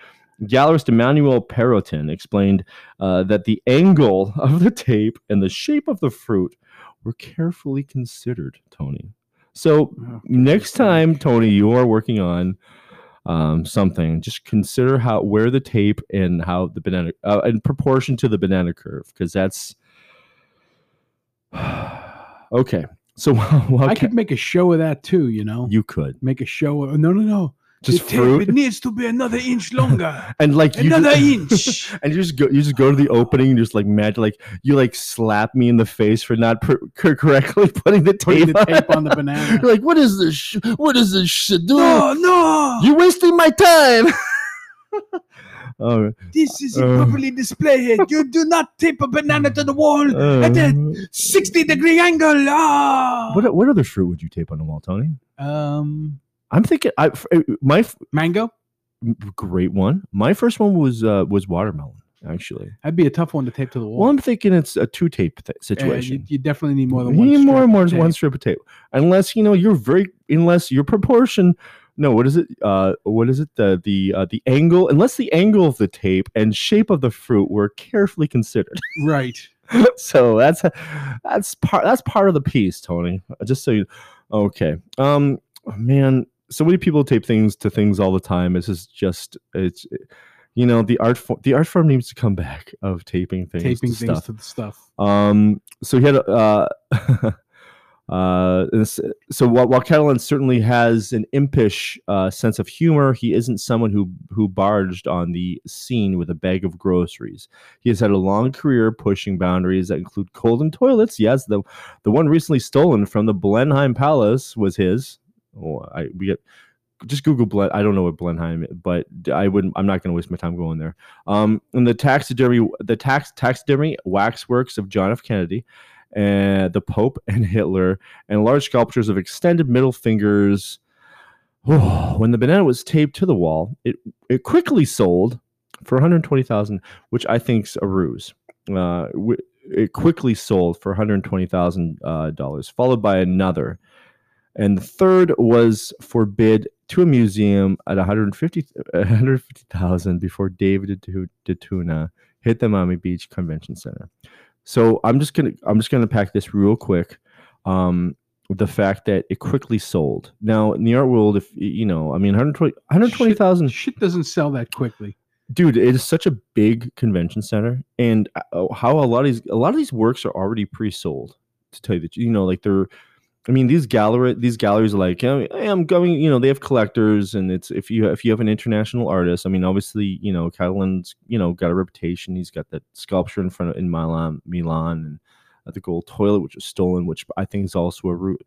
Gallerist 0.43 0.87
Emmanuel 0.87 1.41
Perrotin 1.41 2.09
explained 2.09 2.63
uh, 3.01 3.23
that 3.23 3.43
the 3.43 3.61
angle 3.67 4.33
of 4.39 4.61
the 4.61 4.71
tape 4.71 5.19
and 5.29 5.43
the 5.43 5.49
shape 5.49 5.87
of 5.89 5.99
the 5.99 6.09
fruit 6.09 6.55
were 7.03 7.13
carefully 7.13 7.83
considered, 7.83 8.59
Tony. 8.71 9.11
So 9.53 9.93
Oh, 9.99 10.21
next 10.25 10.73
time, 10.73 11.17
Tony, 11.17 11.49
you 11.49 11.71
are 11.71 11.85
working 11.85 12.19
on 12.19 12.57
um, 13.29 13.63
something, 13.65 14.21
just 14.21 14.43
consider 14.43 14.97
how 14.97 15.21
where 15.21 15.51
the 15.51 15.59
tape 15.59 16.01
and 16.11 16.43
how 16.43 16.67
the 16.67 16.81
banana 16.81 17.11
uh, 17.23 17.41
in 17.45 17.61
proportion 17.61 18.17
to 18.17 18.27
the 18.27 18.37
banana 18.37 18.73
curve, 18.73 19.05
because 19.13 19.31
that's 19.31 19.75
okay. 22.51 22.85
So 23.15 23.33
while 23.35 23.89
I 23.89 23.95
could 23.95 24.13
make 24.13 24.31
a 24.31 24.35
show 24.35 24.71
of 24.73 24.79
that 24.79 25.03
too. 25.03 25.29
You 25.29 25.43
know, 25.45 25.67
you 25.69 25.83
could 25.83 26.21
make 26.21 26.41
a 26.41 26.45
show. 26.45 26.83
Of, 26.83 26.97
no, 26.99 27.11
no, 27.11 27.21
no. 27.21 27.53
just 27.83 28.03
The 28.03 28.09
tape, 28.09 28.19
fruit 28.19 28.49
It 28.49 28.53
needs 28.53 28.79
to 28.81 28.91
be 28.91 29.05
another 29.05 29.37
inch 29.37 29.73
longer. 29.73 30.33
and 30.39 30.55
like 30.55 30.75
you 30.77 30.83
another 30.93 31.15
just- 31.15 31.91
inch. 31.91 31.99
and 32.03 32.13
you 32.13 32.21
just 32.21 32.35
go 32.37 32.45
you 32.45 32.61
just 32.61 32.75
go 32.77 32.91
to 32.91 32.95
the 32.97 33.09
opening 33.09 33.49
and 33.49 33.57
just 33.57 33.75
like 33.75 33.85
mad 33.85 34.17
like 34.17 34.41
you 34.63 34.75
like 34.75 34.95
slap 34.95 35.53
me 35.53 35.67
in 35.69 35.77
the 35.77 35.85
face 35.85 36.23
for 36.23 36.35
not 36.37 36.61
per- 36.61 36.79
correctly 36.95 37.67
putting 37.69 38.03
the 38.03 38.13
Putting 38.13 38.47
tape, 38.47 38.55
the 38.55 38.65
tape 38.65 38.89
on 38.95 39.03
the 39.03 39.11
banana. 39.15 39.59
You're 39.61 39.71
like 39.71 39.81
what 39.81 39.97
is 39.97 40.17
this 40.17 40.35
sh- 40.35 40.57
what 40.77 40.95
is 40.95 41.11
this 41.11 41.29
shit 41.29 41.63
No, 41.63 42.13
no. 42.13 42.58
You 42.83 42.95
wasting 42.95 43.35
my 43.37 43.49
time 43.49 44.07
oh 45.79 46.11
this 46.33 46.61
is 46.61 46.77
Uh. 46.77 46.85
improperly 46.85 47.31
displayed. 47.31 47.99
You 48.09 48.25
do 48.29 48.45
not 48.45 48.77
tape 48.77 49.01
a 49.01 49.07
banana 49.07 49.49
to 49.51 49.63
the 49.63 49.73
wall 49.73 50.05
uh, 50.15 50.41
at 50.41 50.57
a 50.57 51.07
60 51.11 51.63
degree 51.63 51.99
angle. 51.99 52.45
Ah. 52.49 53.31
what 53.35 53.53
what 53.55 53.69
other 53.69 53.83
fruit 53.83 54.07
would 54.07 54.21
you 54.21 54.29
tape 54.29 54.51
on 54.51 54.57
the 54.57 54.63
wall 54.63 54.79
tony 54.81 55.09
Um, 55.37 56.19
i'm 56.51 56.63
thinking 56.63 56.91
i 56.97 57.11
my 57.61 57.85
mango. 58.11 58.49
great 59.35 59.71
one 59.71 60.03
my 60.11 60.33
first 60.33 60.59
one 60.59 60.73
was 60.73 61.03
uh 61.03 61.25
was 61.29 61.47
watermelon 61.47 61.95
actually 62.27 62.69
That'd 62.83 62.97
be 62.97 63.05
a 63.07 63.09
tough 63.09 63.33
one 63.33 63.45
to 63.45 63.51
tape 63.51 63.71
to 63.71 63.79
the 63.79 63.85
wall. 63.87 63.99
well 63.99 64.09
i'm 64.09 64.17
thinking 64.17 64.51
it's 64.53 64.75
a 64.75 64.85
two 64.85 65.07
tape 65.07 65.41
th- 65.43 65.55
situation 65.61 66.17
you, 66.17 66.23
you 66.27 66.37
definitely 66.37 66.75
need 66.75 66.89
more 66.89 67.03
than 67.05 67.13
You 67.13 67.19
one. 67.19 67.29
need 67.29 67.45
more 67.45 67.63
and 67.63 67.71
more 67.71 67.85
than 67.87 67.97
one 67.97 68.11
strip 68.11 68.33
of 68.35 68.41
tape, 68.41 68.59
unless 68.91 69.35
you 69.37 69.43
know 69.43 69.53
you're 69.53 69.75
very 69.75 70.07
unless 70.27 70.69
your 70.71 70.83
proportion 70.83 71.55
no, 71.99 72.13
what 72.13 72.25
is 72.25 72.37
it? 72.37 72.47
Uh, 72.61 72.93
what 73.03 73.29
is 73.29 73.41
it? 73.41 73.49
The 73.55 73.79
the 73.83 74.13
uh, 74.15 74.25
the 74.25 74.41
angle, 74.47 74.87
unless 74.87 75.17
the 75.17 75.31
angle 75.33 75.65
of 75.65 75.77
the 75.77 75.87
tape 75.87 76.29
and 76.33 76.55
shape 76.55 76.89
of 76.89 77.01
the 77.01 77.11
fruit 77.11 77.51
were 77.51 77.69
carefully 77.69 78.27
considered. 78.27 78.79
Right. 79.05 79.37
so 79.97 80.37
that's 80.37 80.63
that's 81.23 81.55
part 81.55 81.83
that's 81.83 82.01
part 82.03 82.29
of 82.29 82.33
the 82.33 82.41
piece, 82.41 82.81
Tony. 82.81 83.21
Just 83.45 83.63
so 83.63 83.71
you, 83.71 83.85
okay. 84.31 84.77
Um, 84.97 85.39
man, 85.77 86.25
so 86.49 86.63
many 86.65 86.77
people 86.77 87.03
tape 87.03 87.25
things 87.25 87.55
to 87.57 87.69
things 87.69 87.99
all 87.99 88.11
the 88.13 88.19
time. 88.19 88.53
This 88.53 88.69
is 88.69 88.87
just 88.87 89.37
it's, 89.53 89.85
you 90.55 90.65
know, 90.65 90.81
the 90.81 90.97
art 90.99 91.17
form 91.17 91.39
the 91.43 91.53
art 91.53 91.67
form 91.67 91.87
needs 91.87 92.07
to 92.07 92.15
come 92.15 92.33
back 92.33 92.73
of 92.81 93.03
taping 93.05 93.45
things, 93.47 93.63
Taping 93.63 93.91
to 93.91 93.95
things 93.95 94.11
stuff. 94.11 94.25
to 94.25 94.31
the 94.31 94.41
stuff. 94.41 94.89
Um, 94.97 95.61
so 95.83 95.99
he 95.99 96.05
had 96.05 96.15
a, 96.15 96.23
uh, 96.25 96.67
uh, 98.09 98.65
so 98.83 99.47
while, 99.47 99.67
while 99.67 99.81
Cattelan 99.81 100.19
certainly 100.19 100.59
has 100.61 101.13
an 101.13 101.25
impish 101.31 101.99
uh, 102.07 102.31
sense 102.31 102.57
of 102.57 102.67
humor, 102.67 103.13
he 103.13 103.33
isn't 103.33 103.59
someone 103.59 103.91
who 103.91 104.09
who 104.29 104.47
barged 104.47 105.07
on 105.07 105.31
the 105.31 105.61
scene 105.67 106.17
with 106.17 106.29
a 106.29 106.35
bag 106.35 106.65
of 106.65 106.77
groceries. 106.77 107.47
He 107.81 107.89
has 107.89 107.99
had 107.99 108.11
a 108.11 108.17
long 108.17 108.51
career 108.51 108.91
pushing 108.91 109.37
boundaries 109.37 109.89
that 109.89 109.99
include 109.99 110.33
golden 110.33 110.71
toilets. 110.71 111.19
Yes, 111.19 111.45
the 111.45 111.61
the 112.03 112.11
one 112.11 112.27
recently 112.27 112.59
stolen 112.59 113.05
from 113.05 113.27
the 113.27 113.33
Blenheim 113.33 113.93
Palace 113.93 114.57
was 114.57 114.75
his. 114.75 115.19
Oh, 115.55 115.85
I 115.93 116.07
we 116.17 116.25
get 116.25 116.41
just 117.05 117.23
Google 117.23 117.45
Blen. 117.45 117.69
I 117.73 117.83
don't 117.83 117.95
know 117.95 118.03
what 118.03 118.17
Blenheim, 118.17 118.63
is, 118.63 118.69
but 118.73 119.05
I 119.31 119.47
wouldn't. 119.47 119.73
I'm 119.75 119.85
not 119.85 120.03
going 120.03 120.11
to 120.11 120.15
waste 120.15 120.31
my 120.31 120.37
time 120.37 120.55
going 120.55 120.79
there. 120.79 120.95
Um, 121.27 121.61
and 121.73 121.87
the 121.87 121.93
taxidermy, 121.93 122.67
the 122.79 122.95
tax 122.95 123.31
taxidermy 123.35 123.97
waxworks 124.03 124.77
of 124.77 124.89
John 124.89 125.11
F. 125.11 125.21
Kennedy, 125.21 125.63
and 126.13 126.73
the 126.73 126.81
Pope 126.81 127.17
and 127.27 127.45
Hitler, 127.45 127.99
and 128.27 128.43
large 128.43 128.65
sculptures 128.65 129.09
of 129.09 129.17
extended 129.17 129.69
middle 129.69 129.91
fingers. 129.91 130.79
when 131.63 132.31
the 132.31 132.37
banana 132.37 132.63
was 132.63 132.83
taped 132.83 133.15
to 133.17 133.25
the 133.25 133.35
wall, 133.35 133.75
it 133.83 133.97
it 134.29 134.43
quickly 134.43 134.85
sold 134.85 135.39
for 135.83 135.95
120,000, 135.95 136.81
which 137.09 137.25
I 137.27 137.39
think's 137.39 137.77
a 137.81 137.87
ruse. 137.87 138.33
Uh, 138.73 139.07
it 139.71 139.93
quickly 139.93 140.33
sold 140.33 140.81
for 140.81 140.91
120,000 140.91 141.99
uh, 142.03 142.31
dollars, 142.31 142.69
followed 142.69 143.01
by 143.01 143.17
another, 143.17 143.79
and 144.55 144.77
the 144.77 144.81
third 144.81 145.33
was 145.37 145.93
for 146.01 146.25
bid 146.25 146.67
to 146.89 147.01
a 147.01 147.05
museum 147.05 147.77
at 147.87 147.97
150 147.97 148.67
150,000 148.93 150.19
before 150.19 150.49
David 150.49 151.01
Datuna 151.45 152.09
hit 152.41 152.59
the 152.59 152.69
Miami 152.69 152.95
Beach 152.95 153.29
Convention 153.29 153.75
Center. 153.75 154.09
So 154.69 154.99
I'm 155.03 155.19
just 155.19 155.33
gonna 155.33 155.53
I'm 155.63 155.79
just 155.79 155.89
gonna 155.89 156.05
pack 156.05 156.31
this 156.31 156.53
real 156.53 156.75
quick. 156.75 157.17
Um, 157.65 158.15
the 158.51 158.67
fact 158.67 159.05
that 159.05 159.25
it 159.31 159.39
quickly 159.39 159.79
sold. 159.79 160.31
Now 160.41 160.73
in 160.73 160.83
the 160.83 160.93
art 160.93 161.07
world, 161.07 161.37
if 161.37 161.49
you 161.55 161.87
know, 161.87 162.13
I 162.13 162.19
mean, 162.19 162.33
120 162.33 162.73
120,000 162.89 163.67
Shit 163.69 163.97
doesn't 163.99 164.25
sell 164.25 164.51
that 164.51 164.71
quickly. 164.71 165.17
dude 165.53 165.75
it 165.75 165.95
is 165.95 166.03
such 166.03 166.27
a 166.27 166.31
big 166.53 166.95
convention 166.95 167.41
center 167.41 167.81
and 167.97 168.29
uh, 168.35 168.67
how 168.71 168.99
a 168.99 169.09
lot 169.09 169.21
of 169.21 169.25
these 169.25 169.41
a 169.49 169.55
lot 169.55 169.69
of 169.69 169.75
these 169.75 169.91
works 169.91 170.23
are 170.23 170.31
already 170.33 170.65
pre-sold 170.65 171.35
to 171.71 171.81
tell 171.81 171.95
you 171.95 172.01
that 172.01 172.15
you 172.15 172.29
know 172.29 172.45
like 172.45 172.61
they're 172.61 172.85
i 173.47 173.51
mean 173.51 173.67
these 173.67 173.85
gallery 173.85 174.33
these 174.33 174.57
galleries 174.57 174.93
are 174.93 174.97
like 174.97 175.23
"Oh, 175.23 175.47
hey, 175.51 175.67
i'm 175.67 175.85
going 175.85 176.11
you 176.13 176.29
know 176.29 176.39
they 176.39 176.47
have 176.49 176.59
collectors 176.59 177.33
and 177.35 177.51
it's 177.51 177.71
if 177.71 177.89
you 177.89 178.07
if 178.09 178.25
you 178.25 178.31
have 178.31 178.41
an 178.41 178.49
international 178.49 179.07
artist 179.07 179.45
i 179.45 179.49
mean 179.49 179.63
obviously 179.63 180.19
you 180.21 180.33
know 180.33 180.49
cattelan's 180.49 181.15
you 181.27 181.39
know 181.39 181.53
got 181.53 181.71
a 181.71 181.75
reputation 181.75 182.35
he's 182.35 182.51
got 182.51 182.69
that 182.69 182.83
sculpture 182.93 183.41
in 183.41 183.49
front 183.49 183.71
of 183.71 183.77
in 183.77 183.89
milan 183.89 184.41
milan 184.45 184.97
and 184.97 185.19
uh, 185.65 185.71
the 185.71 185.79
gold 185.79 186.05
toilet 186.07 186.41
which 186.41 186.55
was 186.55 186.65
stolen 186.65 187.05
which 187.05 187.25
i 187.37 187.45
think 187.45 187.63
is 187.65 187.75
also 187.75 188.07
a 188.09 188.15
root 188.15 188.45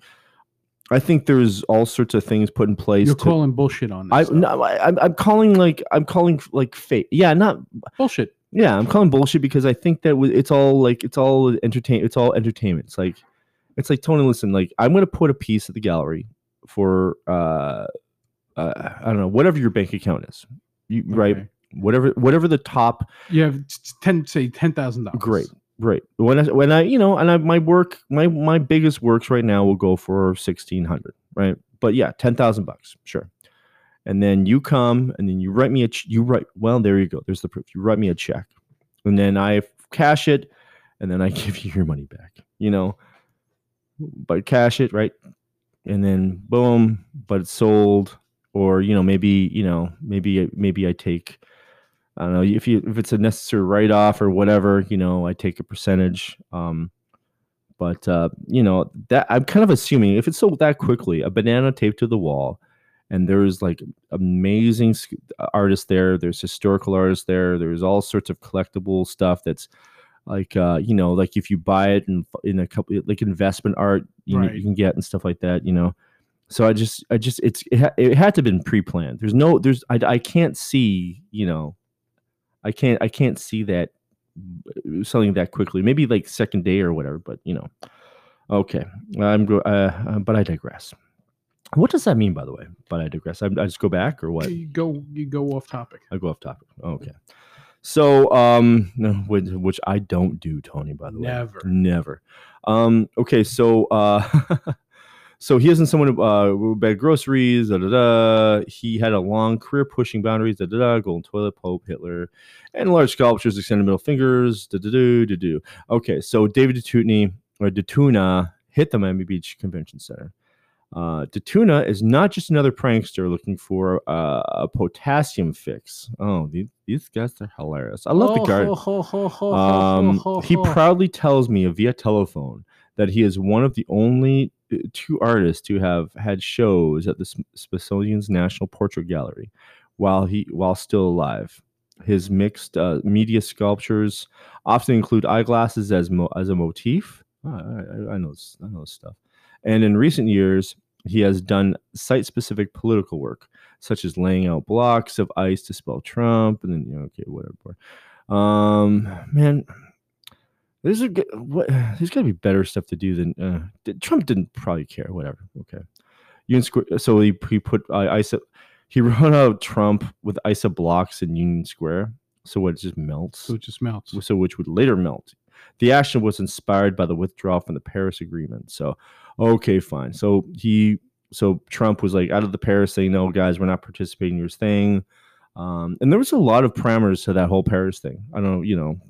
i 0.91 0.99
think 0.99 1.25
there's 1.27 1.63
all 1.65 1.87
sorts 1.87 2.13
of 2.15 2.23
things 2.23 2.51
put 2.51 2.69
in 2.69 2.77
place 2.77 3.07
You're 3.07 3.17
to, 3.17 3.25
calling 3.25 3.53
bullshit 3.53 3.91
on 3.91 4.09
this. 4.09 4.31
I, 4.31 4.33
no, 4.35 4.63
I, 4.63 4.87
I'm 4.87 4.99
I'm 5.01 5.15
calling 5.15 5.55
like 5.55 5.83
I'm 5.91 6.05
calling 6.05 6.41
like 6.53 6.75
fake. 6.75 7.09
Yeah, 7.11 7.33
not 7.33 7.61
bullshit. 7.97 8.35
yeah. 8.51 8.77
I'm 8.77 8.87
calling 8.87 9.09
bullshit 9.09 9.41
because 9.41 9.65
I 9.65 9.73
think 9.73 10.03
that 10.03 10.21
it's 10.35 10.51
all 10.51 10.83
like 10.83 11.03
it's 11.03 11.17
all 11.17 11.57
entertain. 11.63 12.05
It's 12.05 12.17
all 12.17 12.35
entertainment. 12.35 12.87
It's 12.89 12.99
like 12.99 13.17
it's 13.77 13.91
like 13.91 14.03
Tony. 14.03 14.23
Listen, 14.23 14.53
like 14.53 14.73
I'm 14.79 14.93
gonna 14.93 15.07
put 15.07 15.31
a 15.31 15.35
piece 15.35 15.69
at 15.69 15.75
the 15.75 15.81
gallery 15.81 16.27
for 16.67 17.17
uh, 17.27 17.87
uh 18.57 18.95
I 19.01 19.07
don't 19.07 19.19
know 19.19 19.29
whatever 19.29 19.59
your 19.59 19.71
bank 19.71 19.93
account 19.93 20.25
is. 20.29 20.47
You 20.89 21.05
right 21.07 21.49
whatever 21.75 22.11
whatever 22.11 22.49
the 22.49 22.59
top 22.59 23.11
You 23.31 23.43
have 23.43 23.65
ten 24.03 24.27
say 24.27 24.49
ten 24.49 24.73
thousand 24.73 25.05
dollars. 25.05 25.21
Great. 25.21 25.49
Right. 25.79 26.03
When 26.17 26.39
I 26.39 26.53
when 26.53 26.73
I 26.73 26.83
you 26.83 26.99
know, 26.99 27.19
and 27.19 27.31
I 27.31 27.37
my 27.39 27.59
work 27.59 27.99
my 28.11 28.27
my 28.27 28.59
biggest 28.59 29.03
works 29.03 29.31
right 29.31 29.45
now 29.45 29.65
will 29.65 29.77
go 29.77 29.97
for 29.97 30.35
sixteen 30.37 30.85
hundred. 30.85 31.15
Right. 31.35 31.57
But 31.81 31.95
yeah, 31.95 32.13
ten 32.19 32.35
thousand 32.35 32.65
bucks. 32.65 32.97
Sure. 33.05 33.29
And 34.05 34.23
then 34.23 34.47
you 34.47 34.61
come 34.61 35.15
and 35.19 35.29
then 35.29 35.41
you 35.41 35.53
write 35.53 35.71
me 35.71 35.83
a 35.85 35.89
ch- 35.89 36.07
you 36.07 36.23
write 36.23 36.47
well 36.57 36.81
there 36.81 36.99
you 36.99 37.09
go. 37.09 37.23
There's 37.27 37.41
the 37.41 37.49
proof. 37.49 37.67
You 37.75 37.83
write 37.83 37.99
me 37.99 38.09
a 38.09 38.15
check, 38.15 38.47
and 39.05 39.19
then 39.19 39.37
I 39.37 39.63
cash 39.91 40.29
it, 40.29 40.51
and 41.01 41.11
then 41.11 41.23
I 41.23 41.29
give 41.31 41.59
you 41.59 41.73
your 41.73 41.85
money 41.85 42.05
back. 42.05 42.39
You 42.59 42.71
know. 42.71 42.97
But 44.27 44.47
cash 44.47 44.81
it 44.81 44.93
right, 44.93 45.13
and 45.87 46.05
then 46.05 46.41
boom. 46.49 47.05
But 47.27 47.43
it's 47.43 47.53
sold, 47.53 48.19
or 48.53 48.81
you 48.83 48.95
know 48.95 49.03
maybe 49.03 49.51
you 49.53 49.65
know 49.65 49.91
maybe 50.01 50.49
maybe 50.55 50.87
I 50.87 50.93
take. 50.93 51.39
I 52.17 52.25
don't 52.25 52.35
know 52.35 52.43
if 52.43 52.69
you 52.69 52.83
if 52.87 52.99
it's 52.99 53.13
a 53.13 53.19
necessary 53.19 53.63
write 53.63 53.91
off 53.91 54.21
or 54.21 54.31
whatever, 54.31 54.85
you 54.89 54.97
know, 54.99 55.27
I 55.27 55.33
take 55.33 55.61
a 55.61 55.65
percentage. 55.65 56.37
Um, 56.53 56.91
but 57.79 58.07
uh, 58.07 58.29
you 58.47 58.63
know 58.63 58.91
that 59.09 59.27
I'm 59.29 59.45
kind 59.45 59.65
of 59.65 59.71
assuming 59.71 60.17
if 60.17 60.29
it's 60.29 60.39
sold 60.39 60.59
that 60.61 60.79
quickly, 60.79 61.23
a 61.23 61.31
banana 61.31 61.73
taped 61.73 61.99
to 61.99 62.07
the 62.07 62.19
wall, 62.19 62.61
and 63.11 63.29
there's 63.29 63.61
like 63.61 63.83
amazing 64.13 64.95
artists 65.53 65.87
there. 65.87 66.17
There's 66.17 66.41
historical 66.41 66.95
artists 66.95 67.25
there. 67.25 67.59
There's 67.59 67.83
all 67.83 68.01
sorts 68.01 68.31
of 68.31 68.41
collectible 68.41 69.07
stuff 69.07 69.43
that's 69.45 69.69
like 70.27 70.57
uh, 70.57 70.79
you 70.83 70.95
know, 70.95 71.13
like 71.13 71.37
if 71.37 71.51
you 71.51 71.59
buy 71.59 71.91
it 71.91 72.05
in 72.09 72.25
in 72.45 72.61
a 72.61 72.67
couple 72.67 72.97
like 73.07 73.23
investment 73.23 73.77
art, 73.79 74.05
you, 74.25 74.39
know, 74.39 74.51
you 74.51 74.63
can 74.63 74.75
get 74.75 74.95
and 74.95 75.05
stuff 75.05 75.25
like 75.25 75.41
that. 75.41 75.67
You 75.67 75.73
know, 75.73 75.95
so 76.49 76.67
I 76.67 76.73
just 76.73 77.05
I 77.11 77.19
just 77.19 77.41
it's 77.43 77.65
it, 77.73 77.81
ha- 77.81 77.95
it 77.97 78.17
had 78.17 78.35
to 78.35 78.39
have 78.39 78.45
been 78.45 78.63
pre-planned. 78.63 79.21
There's 79.21 79.35
no 79.35 79.59
there's 79.59 79.83
I 79.91 79.99
I 80.07 80.19
can't 80.19 80.57
see 80.57 81.23
you 81.31 81.47
know 81.47 81.77
I 82.63 82.73
can't 82.73 83.03
I 83.03 83.09
can't 83.09 83.39
see 83.39 83.63
that 83.65 83.91
uh, 84.39 85.03
selling 85.03 85.35
that 85.35 85.51
quickly. 85.51 85.83
Maybe 85.83 86.07
like 86.07 86.29
second 86.29 86.65
day 86.65 86.81
or 86.81 86.93
whatever, 86.93 87.19
but 87.19 87.41
you 87.45 87.55
know. 87.55 87.69
Okay, 88.51 88.85
I'm 89.21 89.47
go. 89.47 89.61
Uh, 89.61 89.93
uh, 90.07 90.19
but 90.19 90.37
I 90.37 90.43
digress. 90.43 90.93
What 91.75 91.91
does 91.91 92.05
that 92.05 92.19
mean, 92.19 92.35
by 92.35 92.45
the 92.45 92.53
way? 92.53 92.67
But 92.91 93.01
I 93.01 93.09
digress. 93.09 93.41
I, 93.41 93.47
I 93.47 93.65
just 93.65 93.79
go 93.79 93.89
back 93.89 94.23
or 94.23 94.31
what? 94.31 94.51
You 94.53 94.67
go 94.67 95.03
you 95.11 95.27
go 95.27 95.53
off 95.53 95.67
topic. 95.67 96.03
I 96.13 96.19
go 96.19 96.29
off 96.29 96.41
topic. 96.41 96.69
Okay. 96.85 97.13
So, 97.83 98.31
um, 98.33 98.93
which, 99.27 99.51
which 99.51 99.81
I 99.87 99.99
don't 99.99 100.39
do, 100.39 100.61
Tony. 100.61 100.93
By 100.93 101.11
the 101.11 101.19
way, 101.19 101.29
Never. 101.29 101.61
never. 101.65 102.23
Um, 102.65 103.09
okay, 103.19 103.43
so, 103.43 103.87
uh, 103.87 104.27
so 105.39 105.59
he 105.59 105.69
isn't 105.69 105.87
someone 105.87 106.15
who 106.15 106.23
uh, 106.23 106.75
bad 106.77 106.99
groceries. 106.99 107.71
Da, 107.71 107.79
da, 107.79 107.89
da. 107.89 108.65
He 108.69 108.99
had 108.99 109.13
a 109.13 109.19
long 109.19 109.59
career 109.59 109.85
pushing 109.85 110.23
boundaries. 110.23 110.57
Da, 110.57 110.67
da, 110.67 110.79
da, 110.79 110.99
golden 111.01 111.25
toilet, 111.25 111.57
Pope, 111.57 111.83
Hitler, 111.87 112.31
and 112.73 112.93
large 112.93 113.11
sculptures, 113.13 113.59
extended 113.59 113.85
middle 113.85 113.99
fingers. 113.99 114.69
Da, 114.69 114.79
da, 114.79 114.91
do, 114.91 115.27
da, 115.27 115.35
do. 115.35 115.61
Okay, 115.91 116.21
so 116.21 116.47
David 116.47 116.77
DeTutney 116.77 117.33
or 117.59 117.69
Datuna 117.69 118.53
hit 118.69 118.93
the 118.93 118.99
Miami 118.99 119.25
Beach 119.25 119.57
Convention 119.59 119.99
Center. 119.99 120.33
Uh, 120.95 121.25
Datuna 121.27 121.87
is 121.89 122.03
not 122.03 122.31
just 122.31 122.51
another 122.51 122.71
prankster 122.71 123.31
looking 123.31 123.57
for 123.57 124.03
uh, 124.07 124.43
a 124.47 124.69
potassium 124.69 125.53
fix. 125.53 126.11
Oh, 126.19 126.49
these, 126.49 126.67
these 126.87 127.09
guys 127.09 127.35
are 127.41 127.51
hilarious. 127.57 128.07
I 128.07 128.13
love 128.13 128.35
the 128.35 128.45
guard. 128.45 128.69
Um, 129.55 130.43
he 130.43 130.57
proudly 130.57 131.09
tells 131.09 131.49
me 131.49 131.65
via 131.67 131.95
telephone 131.95 132.65
that 132.97 133.09
he 133.09 133.23
is 133.23 133.39
one 133.39 133.65
of 133.65 133.75
the 133.75 133.87
only 133.89 134.53
uh, 134.73 134.77
two 134.93 135.19
artists 135.21 135.67
to 135.69 135.79
have 135.79 136.13
had 136.15 136.43
shows 136.43 137.09
at 137.09 137.19
the 137.19 137.25
Smithsonian's 137.55 138.29
National 138.29 138.67
Portrait 138.67 139.09
Gallery 139.09 139.51
while 139.97 140.27
he 140.27 140.47
while 140.51 140.75
still 140.75 141.07
alive. 141.07 141.63
His 142.05 142.31
mixed 142.31 142.77
uh, 142.77 142.99
media 143.05 143.41
sculptures 143.41 144.29
often 144.67 144.95
include 144.95 145.25
eyeglasses 145.25 145.93
as 145.93 146.11
mo- 146.11 146.33
as 146.37 146.49
a 146.49 146.55
motif. 146.55 147.23
Ah, 147.47 147.57
I, 147.59 148.15
I, 148.15 148.19
know 148.19 148.35
I 148.63 148.67
know 148.69 148.81
this 148.81 148.93
stuff. 148.93 149.17
And 149.65 149.85
in 149.85 149.97
recent 149.97 150.29
years, 150.29 150.77
he 151.07 151.21
has 151.21 151.41
done 151.41 151.77
site-specific 151.95 152.73
political 152.75 153.19
work, 153.19 153.49
such 153.81 154.05
as 154.05 154.17
laying 154.17 154.47
out 154.47 154.67
blocks 154.67 155.19
of 155.19 155.31
ice 155.37 155.63
to 155.63 155.75
spell 155.75 156.01
Trump, 156.01 156.65
and 156.65 156.73
then 156.73 156.85
you 156.87 156.97
know, 156.99 157.05
okay, 157.07 157.25
whatever. 157.27 157.77
Um, 158.29 159.09
man, 159.33 159.65
there's 160.83 161.01
a 161.01 161.09
g- 161.09 161.25
what? 161.35 161.69
There's 161.69 162.11
got 162.11 162.21
to 162.21 162.25
be 162.27 162.33
better 162.33 162.65
stuff 162.65 162.87
to 162.87 162.97
do 162.97 163.15
than 163.15 163.35
uh, 163.43 163.67
d- 163.85 163.95
Trump 163.95 164.27
didn't 164.27 164.53
probably 164.53 164.85
care. 164.87 165.09
Whatever. 165.11 165.39
Okay. 165.61 165.83
Union 166.47 166.63
Square. 166.63 166.99
So 166.99 167.21
he 167.21 167.37
he 167.49 167.59
put 167.59 167.83
uh, 167.91 168.17
ISA. 168.17 168.41
He 168.89 169.01
wrote 169.03 169.35
out 169.35 169.61
Trump 169.61 170.05
with 170.23 170.39
ISA 170.49 170.69
blocks 170.71 171.23
in 171.23 171.37
Union 171.37 171.65
Square, 171.65 172.13
so 172.45 172.61
what 172.61 172.75
it 172.75 172.81
just 172.81 172.97
melts. 172.97 173.39
so 173.41 173.55
it 173.55 173.61
just 173.61 173.81
melts. 173.83 174.15
So 174.25 174.37
which 174.37 174.59
would 174.59 174.69
later 174.69 174.97
melt. 174.97 175.35
The 175.79 175.93
action 175.93 176.21
was 176.21 176.41
inspired 176.41 176.97
by 176.97 177.07
the 177.07 177.15
withdrawal 177.15 177.61
from 177.61 177.75
the 177.75 177.81
Paris 177.81 178.21
Agreement. 178.21 178.71
So, 178.71 178.97
okay, 179.39 179.81
fine. 179.81 180.13
So 180.13 180.47
he 180.57 180.99
so 181.33 181.63
Trump 181.71 182.03
was 182.03 182.15
like 182.15 182.31
out 182.31 182.45
of 182.45 182.53
the 182.53 182.59
Paris 182.59 182.95
thing. 182.95 183.13
No, 183.13 183.31
guys, 183.31 183.59
we're 183.59 183.67
not 183.67 183.83
participating 183.83 184.35
in 184.35 184.39
your 184.39 184.49
thing. 184.49 185.05
Um, 185.57 185.97
and 186.01 186.11
there 186.11 186.19
was 186.19 186.33
a 186.33 186.39
lot 186.39 186.65
of 186.65 186.75
parameters 186.75 187.25
to 187.25 187.33
that 187.35 187.49
whole 187.49 187.65
Paris 187.65 187.99
thing. 187.99 188.25
I 188.33 188.41
don't 188.41 188.57
know, 188.57 188.63
you 188.63 188.77
know, 188.77 189.01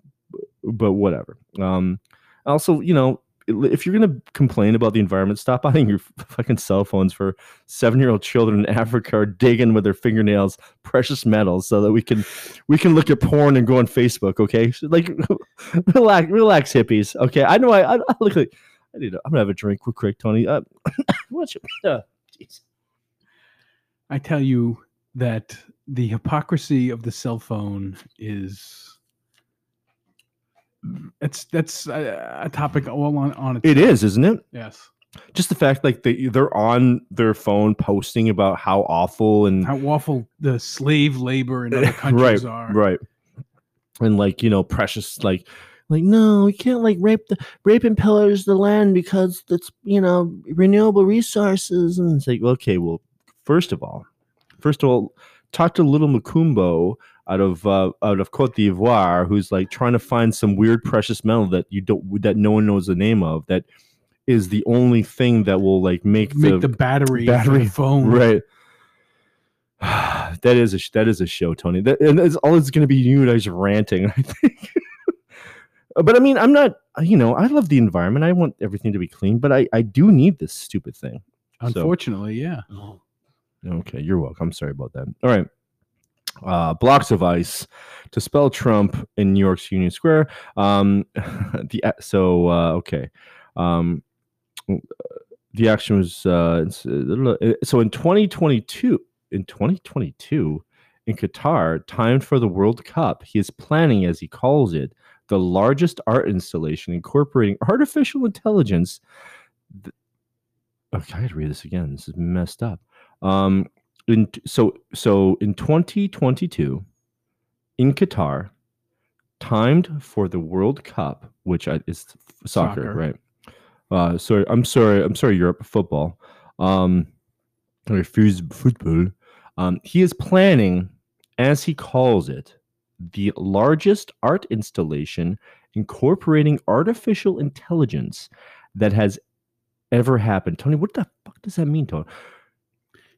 but 0.65 0.93
whatever. 0.93 1.37
Um, 1.61 2.01
also, 2.47 2.81
you 2.81 2.95
know, 2.95 3.21
if 3.49 3.85
you're 3.85 3.99
gonna 3.99 4.17
complain 4.35 4.75
about 4.75 4.93
the 4.93 5.01
environment, 5.01 5.39
stop 5.39 5.63
buying 5.63 5.89
your 5.89 5.99
fucking 6.29 6.59
cell 6.59 6.85
phones 6.85 7.13
for 7.13 7.37
seven-year-old 7.67 8.23
children 8.23 8.61
in 8.61 8.67
Africa 8.67 9.17
are 9.17 9.27
digging 9.27 9.75
with 9.75 9.85
their 9.85 9.95
fingernails 9.95 10.59
precious 10.83 11.27
metals 11.27 11.67
so 11.67 11.81
that 11.81 11.93
we 11.93 12.03
can 12.03 12.25
we 12.69 12.79
can 12.79 12.95
look 12.95 13.11
at 13.11 13.21
porn 13.21 13.57
and 13.57 13.67
go 13.67 13.79
on 13.79 13.87
Facebook. 13.87 14.41
Okay, 14.41 14.73
like 14.83 15.11
relax, 15.95 16.31
relax, 16.31 16.73
hippies. 16.73 17.17
Okay, 17.17 17.45
I 17.45 17.59
know 17.59 17.71
I, 17.71 17.95
I, 17.95 17.99
I 18.09 18.15
look 18.21 18.37
like 18.37 18.53
I 18.95 18.99
need. 18.99 19.13
To, 19.13 19.21
I'm 19.25 19.33
gonna 19.33 19.41
have 19.41 19.49
a 19.49 19.55
drink 19.55 19.87
real 19.87 19.95
quick, 19.95 20.19
Tony. 20.19 20.47
Uh, 20.47 20.63
what's 21.31 21.57
uh, 21.85 22.01
jeez. 22.41 22.61
I 24.11 24.19
tell 24.19 24.41
you 24.41 24.79
that 25.15 25.57
the 25.89 26.09
hypocrisy 26.09 26.91
of 26.91 27.03
the 27.03 27.13
cell 27.13 27.39
phone 27.39 27.97
is 28.19 28.92
it's 31.21 31.45
that's 31.45 31.87
a, 31.87 32.41
a 32.45 32.49
topic 32.49 32.89
all 32.89 33.17
on 33.19 33.33
on 33.35 33.57
its 33.57 33.69
It 33.69 33.79
is, 33.79 34.03
isn't 34.05 34.25
it? 34.25 34.45
yes. 34.53 34.89
Just 35.35 35.51
the 35.51 35.55
fact 35.55 35.85
like 35.85 36.03
they 36.05 36.27
they're 36.27 36.55
on 36.57 37.03
their 37.11 37.35
phone 37.35 37.75
posting 37.75 38.31
about 38.31 38.59
how 38.59 38.81
awful 38.83 39.45
and 39.47 39.67
how 39.67 39.77
awful 39.81 40.27
the 40.41 40.59
slave 40.59 41.19
labor 41.19 41.67
in 41.67 41.75
other 41.75 41.93
countries 41.93 42.45
right, 42.45 42.51
are. 42.51 42.73
right, 42.73 42.99
and 44.01 44.17
like 44.17 44.43
you 44.43 44.49
know, 44.49 44.63
precious 44.63 45.23
like 45.23 45.47
like 45.91 46.03
no, 46.03 46.47
you 46.47 46.55
can't 46.55 46.81
like 46.81 46.97
rape 46.99 47.27
the 47.29 47.37
rape 47.65 47.85
and 47.85 47.99
pillage 47.99 48.47
the 48.47 48.55
land 48.55 48.95
because 48.95 49.45
it's 49.51 49.71
you 49.85 50.01
know 50.01 50.35
renewable 50.47 51.05
resources. 51.05 51.99
And 51.99 52.17
it's 52.17 52.27
like 52.27 52.43
okay, 52.43 52.79
well, 52.79 53.03
first 53.45 53.73
of 53.73 53.83
all, 53.83 54.07
first 54.61 54.83
of 54.83 54.89
all, 54.89 55.15
talk 55.53 55.75
to 55.75 55.83
little 55.83 56.09
Makumbo 56.09 56.95
out 57.33 57.41
of 57.41 57.67
uh, 57.67 57.93
out 58.03 58.21
of 58.21 58.31
Cote 58.31 58.55
d'Ivoire 58.55 59.27
who's 59.27 59.51
like 59.51 59.71
trying 59.71 59.93
to 59.95 59.99
find 59.99 60.35
some 60.35 60.57
weird 60.57 60.85
precious 60.85 61.25
metal 61.25 61.47
that 61.47 61.67
you 61.71 61.81
don't 61.81 62.23
that 62.23 62.37
no 62.37 62.51
one 62.51 62.67
knows 62.67 62.87
the 62.87 62.95
name 62.95 63.23
of 63.23 63.47
that 63.47 63.65
is 64.27 64.51
the 64.51 64.63
only 64.67 65.03
thing 65.03 65.45
that 65.45 65.61
will 65.61 65.83
like 65.83 66.05
make, 66.05 66.35
make 66.35 66.53
the, 66.53 66.59
the 66.59 66.69
battery, 66.69 67.25
battery- 67.27 67.65
the 67.65 67.71
phone 67.71 68.07
right. 68.07 68.43
that 69.81 70.57
is 70.57 70.75
a 70.75 70.79
that 70.93 71.09
is 71.09 71.21
a 71.21 71.27
show, 71.27 71.55
Tony. 71.55 71.81
That 71.81 72.01
and 72.01 72.21
it's 72.21 72.37
all 72.37 72.57
it's 72.57 72.71
going 72.71 72.83
to 72.83 72.87
be 72.87 72.97
you 72.97 73.27
guys 73.27 73.49
ranting. 73.49 74.07
I 74.17 74.23
think. 74.23 74.71
but 75.95 76.15
I 76.15 76.21
mean, 76.21 76.39
I'm 76.39 76.53
not. 76.53 76.77
You 77.01 77.17
know, 77.17 77.35
I 77.35 77.47
love 77.47 77.69
the 77.69 77.79
environment. 77.79 78.25
I 78.25 78.33
want 78.33 78.55
everything 78.61 78.93
to 78.93 78.99
be 78.99 79.09
clean, 79.09 79.39
but 79.39 79.51
I 79.51 79.67
I 79.73 79.83
do 79.83 80.13
need 80.13 80.39
this 80.39 80.53
stupid 80.53 80.97
thing. 80.97 81.23
So- 81.61 81.67
unfortunately 81.69 82.35
yeah 82.35 82.63
Okay, 83.65 84.01
you're 84.01 84.19
welcome. 84.19 84.49
I'm 84.49 84.53
sorry 84.53 84.73
about 84.73 84.93
that. 84.95 85.07
All 85.23 85.31
right. 85.31 85.47
Uh, 86.45 86.75
blocks 86.75 87.11
of 87.11 87.23
ice 87.23 87.67
to 88.11 88.21
spell 88.21 88.51
Trump 88.51 89.09
in 89.17 89.33
New 89.33 89.41
York's 89.41 89.71
Union 89.71 89.91
Square. 89.91 90.29
Um, 90.57 91.05
the 91.15 91.83
so 92.01 92.49
uh, 92.49 92.73
okay. 92.73 93.11
Um, 93.57 94.03
the 95.55 95.69
action 95.69 95.99
was 95.99 96.25
uh, 96.25 96.65
uh, 96.87 97.55
so 97.65 97.81
in 97.81 97.91
2022. 97.91 99.01
In 99.33 99.47
2022, 99.47 100.63
in 101.07 101.17
Qatar, 101.17 101.83
timed 101.87 102.23
for 102.23 102.39
the 102.39 102.49
World 102.49 102.85
Cup, 102.85 103.23
he 103.23 103.39
is 103.39 103.51
planning, 103.51 104.05
as 104.05 104.21
he 104.21 104.29
calls 104.29 104.75
it, 104.75 104.93
the 105.29 105.39
largest 105.39 106.03
art 106.07 106.29
installation 106.29 106.93
incorporating 106.93 107.57
artificial 107.67 108.27
intelligence. 108.27 109.01
Okay, 110.95 111.15
I 111.15 111.23
gotta 111.23 111.35
read 111.35 111.49
this 111.49 111.65
again. 111.65 111.93
This 111.93 112.09
is 112.09 112.17
messed 112.17 112.63
up. 112.63 112.79
Um, 113.23 113.69
in 114.09 114.29
so 114.47 114.75
so 114.95 115.37
in 115.41 115.55
2022 115.55 116.85
in 117.79 117.95
Qatar, 117.95 118.51
timed 119.41 120.03
for 120.03 120.29
the 120.29 120.39
World 120.41 120.85
Cup, 120.85 121.31
which 121.45 121.67
is 121.87 122.07
soccer, 122.47 122.83
Soccer. 122.83 122.95
right? 122.95 123.17
Uh, 123.91 124.17
sorry, 124.17 124.45
I'm 124.49 124.65
sorry, 124.65 125.03
I'm 125.03 125.15
sorry, 125.15 125.37
Europe 125.37 125.65
football. 125.65 126.19
Um, 126.59 127.07
or 127.91 128.05
football. 128.05 129.07
Um, 129.59 129.81
he 129.83 130.03
is 130.03 130.13
planning, 130.13 130.89
as 131.39 131.63
he 131.63 131.75
calls 131.75 132.29
it, 132.29 132.57
the 133.13 133.33
largest 133.37 134.13
art 134.23 134.47
installation 134.51 135.39
incorporating 135.75 136.61
artificial 136.69 137.39
intelligence 137.39 138.29
that 138.75 138.93
has 138.93 139.19
ever 139.91 140.17
happened. 140.19 140.59
Tony, 140.59 140.77
what 140.77 140.95
the 140.95 141.07
fuck 141.25 141.41
does 141.43 141.57
that 141.57 141.67
mean, 141.67 141.87
Tony? 141.87 142.05